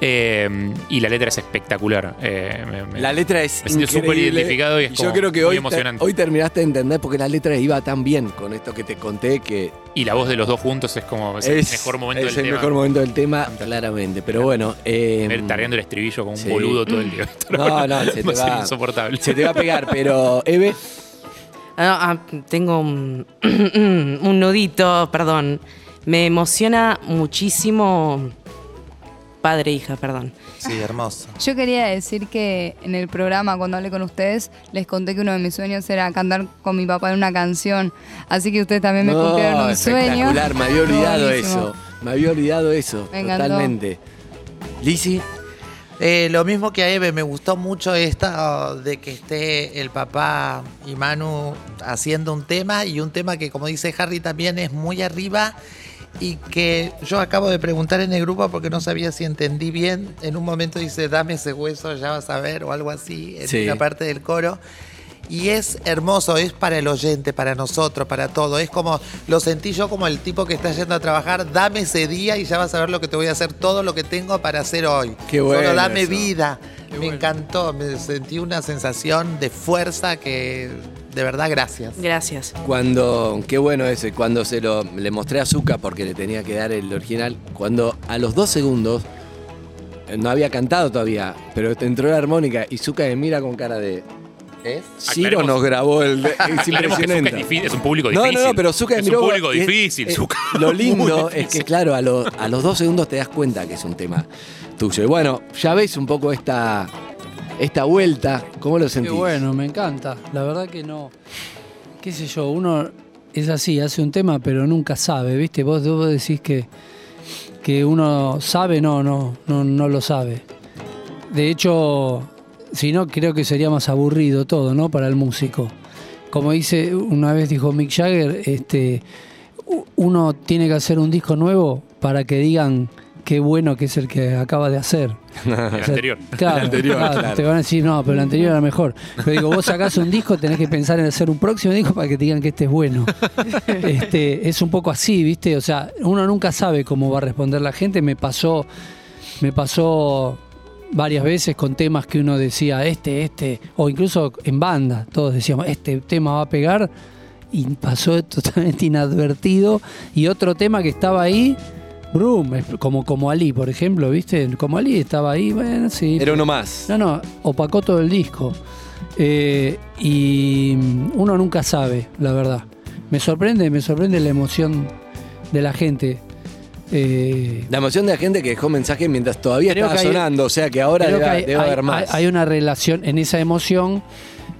Eh, 0.00 0.48
y 0.88 1.00
la 1.00 1.08
letra 1.08 1.28
es 1.28 1.38
espectacular. 1.38 2.16
Eh, 2.22 2.64
me- 2.70 2.84
me- 2.87 3.00
La 3.00 3.12
letra 3.12 3.42
es 3.42 3.62
Me 3.64 3.70
siento 3.70 3.92
súper 3.92 4.16
identificado 4.16 4.80
y 4.80 4.84
es 4.87 4.92
yo 4.92 4.96
como 5.04 5.12
creo 5.12 5.32
que 5.32 5.40
muy 5.40 5.50
hoy, 5.50 5.56
emocionante. 5.58 6.04
hoy 6.04 6.14
terminaste 6.14 6.61
de 6.61 6.64
entender 6.64 7.00
porque 7.00 7.18
la 7.18 7.28
letra 7.28 7.56
iba 7.56 7.80
tan 7.80 8.02
bien 8.04 8.28
con 8.30 8.52
esto 8.54 8.72
que 8.72 8.84
te 8.84 8.96
conté 8.96 9.40
que 9.40 9.70
Y 9.94 10.04
la 10.04 10.14
voz 10.14 10.28
de 10.28 10.37
los 10.37 10.46
dos 10.46 10.61
juntos 10.61 10.96
es 10.96 11.04
como 11.04 11.38
es 11.38 11.46
el 11.46 11.56
mejor 11.56 11.98
momento 11.98 12.26
es 12.26 12.34
del 12.34 12.44
el 12.44 12.50
tema. 12.50 12.56
mejor 12.61 12.72
momento 12.74 13.00
del 13.00 13.12
tema, 13.12 13.48
claramente. 13.58 14.22
Pero 14.22 14.42
bueno, 14.42 14.76
Ver 14.84 15.42
Tarareando 15.46 15.74
el 15.76 15.80
estribillo 15.80 16.22
como 16.24 16.32
un 16.32 16.37
sí. 16.38 16.48
boludo 16.48 16.87
todo 16.87 17.00
el 17.00 17.11
día. 17.11 17.28
No, 17.50 17.87
no, 17.87 18.04
se 18.04 18.12
te 18.12 18.22
Va 18.28 18.32
a 18.32 18.37
ser 18.37 18.50
va- 18.52 18.61
insoportable. 18.61 19.18
se 19.20 19.34
te 19.34 19.44
va 19.44 19.50
a 19.50 19.54
pegar, 19.54 19.88
pero 19.90 20.42
Eve, 20.46 20.74
Ah, 21.80 22.10
ah, 22.10 22.18
tengo 22.48 22.80
un, 22.80 23.24
un 23.44 24.40
nudito, 24.40 25.08
perdón. 25.12 25.60
Me 26.06 26.26
emociona 26.26 26.98
muchísimo. 27.04 28.30
Padre, 29.40 29.70
hija, 29.70 29.94
perdón. 29.94 30.32
Sí, 30.58 30.76
hermoso. 30.80 31.28
Yo 31.38 31.54
quería 31.54 31.86
decir 31.86 32.26
que 32.26 32.76
en 32.82 32.96
el 32.96 33.06
programa, 33.06 33.56
cuando 33.56 33.76
hablé 33.76 33.90
con 33.90 34.02
ustedes, 34.02 34.50
les 34.72 34.88
conté 34.88 35.14
que 35.14 35.20
uno 35.20 35.30
de 35.30 35.38
mis 35.38 35.54
sueños 35.54 35.88
era 35.88 36.10
cantar 36.10 36.46
con 36.62 36.76
mi 36.76 36.84
papá 36.84 37.10
en 37.10 37.18
una 37.18 37.32
canción. 37.32 37.92
Así 38.28 38.50
que 38.50 38.62
ustedes 38.62 38.82
también 38.82 39.06
me 39.06 39.12
no, 39.12 39.22
cumplieron 39.22 39.66
un 39.68 39.76
sueño. 39.76 40.30
espectacular, 40.30 40.54
me 40.54 40.64
había 40.64 40.82
olvidado 40.82 41.30
eso. 41.30 41.74
Me 42.02 42.10
había 42.10 42.30
olvidado 42.32 42.72
eso, 42.72 43.08
Me 43.12 43.22
totalmente. 43.22 44.00
Lizzy, 44.82 45.20
Eh, 46.00 46.28
lo 46.30 46.44
mismo 46.44 46.72
que 46.72 46.84
a 46.84 46.90
Eve, 46.90 47.11
me 47.11 47.22
gustó 47.22 47.56
mucho 47.56 47.92
esta 47.94 48.74
de 48.76 48.98
que 48.98 49.11
esté 49.11 49.80
el 49.80 49.90
papá 49.90 50.62
y 50.87 50.94
Manu 50.94 51.54
haciendo 51.84 52.32
un 52.32 52.44
tema 52.44 52.84
y 52.84 53.00
un 53.00 53.11
tema 53.11 53.37
que 53.37 53.50
como 53.50 53.66
dice 53.66 53.92
Harry 53.98 54.20
también 54.20 54.61
es 54.61 54.70
muy 54.72 55.02
arriba 55.02 55.54
y 56.20 56.37
que 56.37 56.92
yo 57.04 57.18
acabo 57.20 57.50
de 57.50 57.58
preguntar 57.58 58.00
en 58.00 58.12
el 58.12 58.20
grupo 58.22 58.48
porque 58.48 58.70
no 58.70 58.80
sabía 58.80 59.11
si 59.11 59.24
entendí 59.24 59.72
bien. 59.72 60.14
En 60.22 60.37
un 60.37 60.44
momento 60.44 60.78
dice, 60.78 61.08
dame 61.08 61.34
ese 61.34 61.52
hueso, 61.52 61.94
ya 61.96 62.11
vas 62.12 62.30
a 62.30 62.40
ver, 62.40 62.62
o 62.62 62.72
algo 62.72 62.90
así, 62.90 63.37
en 63.38 63.48
Sí. 63.48 63.64
una 63.64 63.74
parte 63.76 64.04
del 64.04 64.20
coro. 64.22 64.58
Y 65.28 65.50
es 65.50 65.78
hermoso, 65.84 66.36
es 66.36 66.52
para 66.52 66.78
el 66.78 66.88
oyente, 66.88 67.32
para 67.32 67.54
nosotros, 67.54 68.06
para 68.08 68.28
todo. 68.28 68.58
Es 68.58 68.70
como, 68.70 69.00
lo 69.26 69.40
sentí 69.40 69.72
yo 69.72 69.88
como 69.88 70.06
el 70.06 70.18
tipo 70.20 70.46
que 70.46 70.54
está 70.54 70.72
yendo 70.72 70.94
a 70.94 71.00
trabajar, 71.00 71.52
dame 71.52 71.80
ese 71.80 72.08
día 72.08 72.36
y 72.36 72.44
ya 72.44 72.58
vas 72.58 72.74
a 72.74 72.80
ver 72.80 72.90
lo 72.90 73.00
que 73.00 73.08
te 73.08 73.16
voy 73.16 73.26
a 73.26 73.32
hacer, 73.32 73.52
todo 73.52 73.82
lo 73.82 73.94
que 73.94 74.04
tengo 74.04 74.38
para 74.40 74.60
hacer 74.60 74.86
hoy. 74.86 75.16
Qué 75.30 75.40
bueno 75.40 75.62
Solo 75.62 75.74
dame 75.74 76.02
eso. 76.02 76.10
vida. 76.10 76.58
me 76.98 77.06
encantó, 77.06 77.72
me 77.72 77.98
sentí 77.98 78.38
una 78.38 78.62
sensación 78.62 79.38
de 79.38 79.50
fuerza 79.50 80.16
que, 80.16 80.70
de 81.14 81.22
verdad, 81.22 81.50
gracias. 81.50 81.94
Gracias. 81.98 82.54
cuando, 82.66 83.40
qué 83.46 83.58
bueno 83.58 83.84
ese, 83.84 84.12
cuando 84.12 84.44
se 84.44 84.60
lo 84.60 84.82
le 84.84 85.10
mostré 85.10 85.40
a 85.40 85.46
Zuka 85.46 85.78
porque 85.78 86.04
le 86.04 86.14
tenía 86.14 86.42
que 86.42 86.54
dar 86.54 86.72
el 86.72 86.92
original, 86.92 87.36
cuando 87.52 87.96
a 88.08 88.18
los 88.18 88.34
dos 88.34 88.48
segundos 88.50 89.02
eh, 90.08 90.16
no 90.16 90.30
había 90.30 90.48
cantado 90.50 90.90
todavía, 90.90 91.34
pero 91.54 91.74
te 91.76 91.86
entró 91.86 92.08
la 92.08 92.16
armónica 92.16 92.66
y 92.70 92.78
Zuka 92.78 93.02
me 93.04 93.16
mira 93.16 93.40
con 93.40 93.54
cara 93.56 93.76
de. 93.78 94.02
¿Es? 94.68 94.85
Ciro 94.98 95.42
nos 95.42 95.62
grabó 95.62 96.02
el. 96.02 96.24
Es 96.26 96.35
que. 96.66 97.68
Zucca 97.68 97.74
un 97.76 97.81
público 97.83 98.11
No, 98.12 98.22
difícil. 98.22 98.42
no, 98.42 98.48
no, 98.48 98.54
pero 98.54 98.72
Zuka 98.72 98.96
Es 98.96 99.04
miró. 99.04 99.20
un 99.22 99.28
público 99.28 99.52
es- 99.52 99.66
difícil, 99.66 100.09
eh, 100.09 100.12
Zucca. 100.12 100.37
Lo 100.59 100.72
lindo 100.74 101.31
es 101.31 101.48
que, 101.48 101.62
claro, 101.64 101.94
a, 101.94 102.00
lo- 102.02 102.24
a 102.38 102.48
los 102.48 102.62
dos 102.62 102.78
segundos 102.78 103.09
te 103.09 103.16
das 103.16 103.28
cuenta 103.28 103.66
que 103.66 103.74
es 103.74 103.85
un 103.85 103.94
tema 103.94 104.24
tuyo. 104.78 105.02
Y 105.02 105.07
bueno, 105.07 105.42
ya 105.61 105.74
ves 105.74 105.96
un 105.96 106.07
poco 106.07 106.33
esta, 106.33 106.87
esta 107.59 107.85
vuelta. 107.85 108.44
¿Cómo 108.61 108.78
lo 108.78 108.85
Qué 108.87 108.90
sentís? 108.90 109.12
bueno, 109.12 109.52
me 109.52 109.64
encanta. 109.64 110.16
La 110.33 110.42
verdad 110.42 110.68
que 110.68 110.83
no. 110.83 111.11
Qué 112.00 112.12
sé 112.12 112.26
yo, 112.26 112.48
uno 112.50 112.88
es 113.35 113.48
así, 113.48 113.81
hace 113.81 114.00
un 114.02 114.11
tema, 114.12 114.38
pero 114.38 114.66
nunca 114.66 114.96
sabe, 114.96 115.37
¿viste? 115.37 115.62
Vos, 115.62 115.87
vos 115.87 116.09
decís 116.09 116.40
que, 116.40 116.66
que 117.62 117.85
uno 117.85 118.40
sabe, 118.40 118.81
no, 118.81 119.02
no, 119.02 119.37
no, 119.46 119.64
no 119.64 119.88
lo 119.88 120.00
sabe. 120.00 120.42
De 121.33 121.50
hecho, 121.50 122.22
si 122.72 122.92
no, 122.92 123.07
creo 123.07 123.35
que 123.35 123.44
sería 123.44 123.70
más 123.70 123.88
aburrido 123.88 124.46
todo, 124.46 124.74
¿no? 124.74 124.88
Para 124.90 125.09
el 125.09 125.16
músico. 125.16 125.68
Como 126.31 126.52
dice, 126.52 126.94
una 126.94 127.33
vez 127.33 127.48
dijo 127.48 127.72
Mick 127.72 127.90
Jagger, 127.90 128.42
este, 128.44 129.02
uno 129.96 130.33
tiene 130.35 130.68
que 130.68 130.74
hacer 130.74 130.98
un 130.98 131.11
disco 131.11 131.37
nuevo 131.37 131.83
para 132.00 132.24
que 132.24 132.38
digan 132.38 132.88
qué 133.24 133.40
bueno 133.40 133.76
que 133.76 133.85
es 133.87 133.96
el 133.98 134.09
que 134.09 134.35
acaba 134.37 134.70
de 134.70 134.78
hacer. 134.78 135.11
El 135.44 135.52
O 135.52 135.57
sea, 135.57 135.85
anterior. 135.85 136.18
Claro, 136.37 136.59
El 136.59 136.64
anterior, 136.64 136.96
claro, 136.96 137.20
claro. 137.20 137.35
te 137.37 137.42
van 137.42 137.54
a 137.54 137.57
decir, 137.59 137.85
no, 137.85 138.02
pero 138.02 138.14
el 138.14 138.20
anterior 138.20 138.50
era 138.52 138.61
mejor. 138.62 138.94
Pero 139.16 139.31
digo, 139.31 139.50
vos 139.54 139.66
sacás 139.66 139.98
un 139.98 140.11
disco, 140.11 140.38
tenés 140.38 140.57
que 140.57 140.66
pensar 140.66 140.98
en 140.98 141.04
hacer 141.07 141.28
un 141.28 141.38
próximo 141.38 141.74
disco 141.74 141.92
para 141.92 142.09
que 142.09 142.16
te 142.16 142.24
digan 142.24 142.40
que 142.40 142.48
este 142.48 142.64
es 142.64 142.70
bueno. 142.70 143.04
este, 143.66 144.48
es 144.48 144.62
un 144.62 144.70
poco 144.70 144.90
así, 144.90 145.22
¿viste? 145.22 145.57
O 145.57 145.61
sea, 145.61 145.90
uno 146.00 146.26
nunca 146.26 146.52
sabe 146.52 146.85
cómo 146.85 147.11
va 147.11 147.18
a 147.18 147.20
responder 147.20 147.61
la 147.61 147.72
gente. 147.72 148.00
Me 148.00 148.16
pasó, 148.16 148.66
me 149.42 149.52
pasó 149.52 150.38
varias 150.92 151.24
veces 151.24 151.57
con 151.57 151.74
temas 151.74 152.07
que 152.07 152.20
uno 152.20 152.38
decía, 152.38 152.85
este, 152.87 153.22
este, 153.22 153.61
o 153.77 153.88
incluso 153.88 154.33
en 154.44 154.59
banda, 154.59 155.07
todos 155.12 155.35
decíamos, 155.35 155.66
este 155.66 156.01
tema 156.01 156.33
va 156.33 156.40
a 156.42 156.48
pegar, 156.48 156.90
y 157.53 157.64
pasó 157.64 158.22
totalmente 158.24 158.87
inadvertido. 158.87 159.81
Y 160.14 160.27
otro 160.29 160.55
tema 160.55 160.83
que 160.83 160.88
estaba 160.90 161.22
ahí, 161.22 161.57
Brum, 162.12 162.51
como, 162.79 163.05
como 163.05 163.31
Ali, 163.31 163.53
por 163.53 163.68
ejemplo, 163.68 164.11
¿viste? 164.11 164.48
Como 164.57 164.79
Ali 164.79 164.98
estaba 164.98 165.33
ahí, 165.33 165.53
bueno, 165.53 165.90
sí. 165.90 166.18
Era 166.20 166.33
uno 166.33 166.46
más. 166.46 166.87
No, 166.88 166.98
no, 166.98 167.22
opacó 167.42 167.83
todo 167.83 168.01
el 168.01 168.09
disco. 168.09 168.53
Eh, 169.16 169.77
y 169.98 170.74
uno 171.14 171.37
nunca 171.37 171.62
sabe, 171.62 172.09
la 172.18 172.33
verdad. 172.33 172.64
Me 173.11 173.20
sorprende, 173.20 173.70
me 173.70 173.81
sorprende 173.81 174.20
la 174.20 174.29
emoción 174.29 174.87
de 175.53 175.62
la 175.62 175.72
gente. 175.72 176.18
Eh, 176.92 177.64
La 177.70 177.79
emoción 177.79 178.07
de 178.07 178.12
la 178.12 178.18
gente 178.18 178.42
que 178.42 178.51
dejó 178.51 178.68
mensaje 178.68 179.09
mientras 179.09 179.40
todavía 179.40 179.72
estaba 179.72 179.92
hay- 179.92 180.07
sonando, 180.07 180.44
o 180.44 180.48
sea 180.48 180.70
que 180.70 180.81
ahora 180.81 181.07
debe, 181.07 181.18
que 181.18 181.24
hay, 181.24 181.44
debe 181.44 181.61
haber 181.61 181.83
más. 181.83 182.14
hay 182.14 182.27
una 182.27 182.44
relación 182.44 183.05
en 183.05 183.18
esa 183.18 183.38
emoción. 183.40 184.03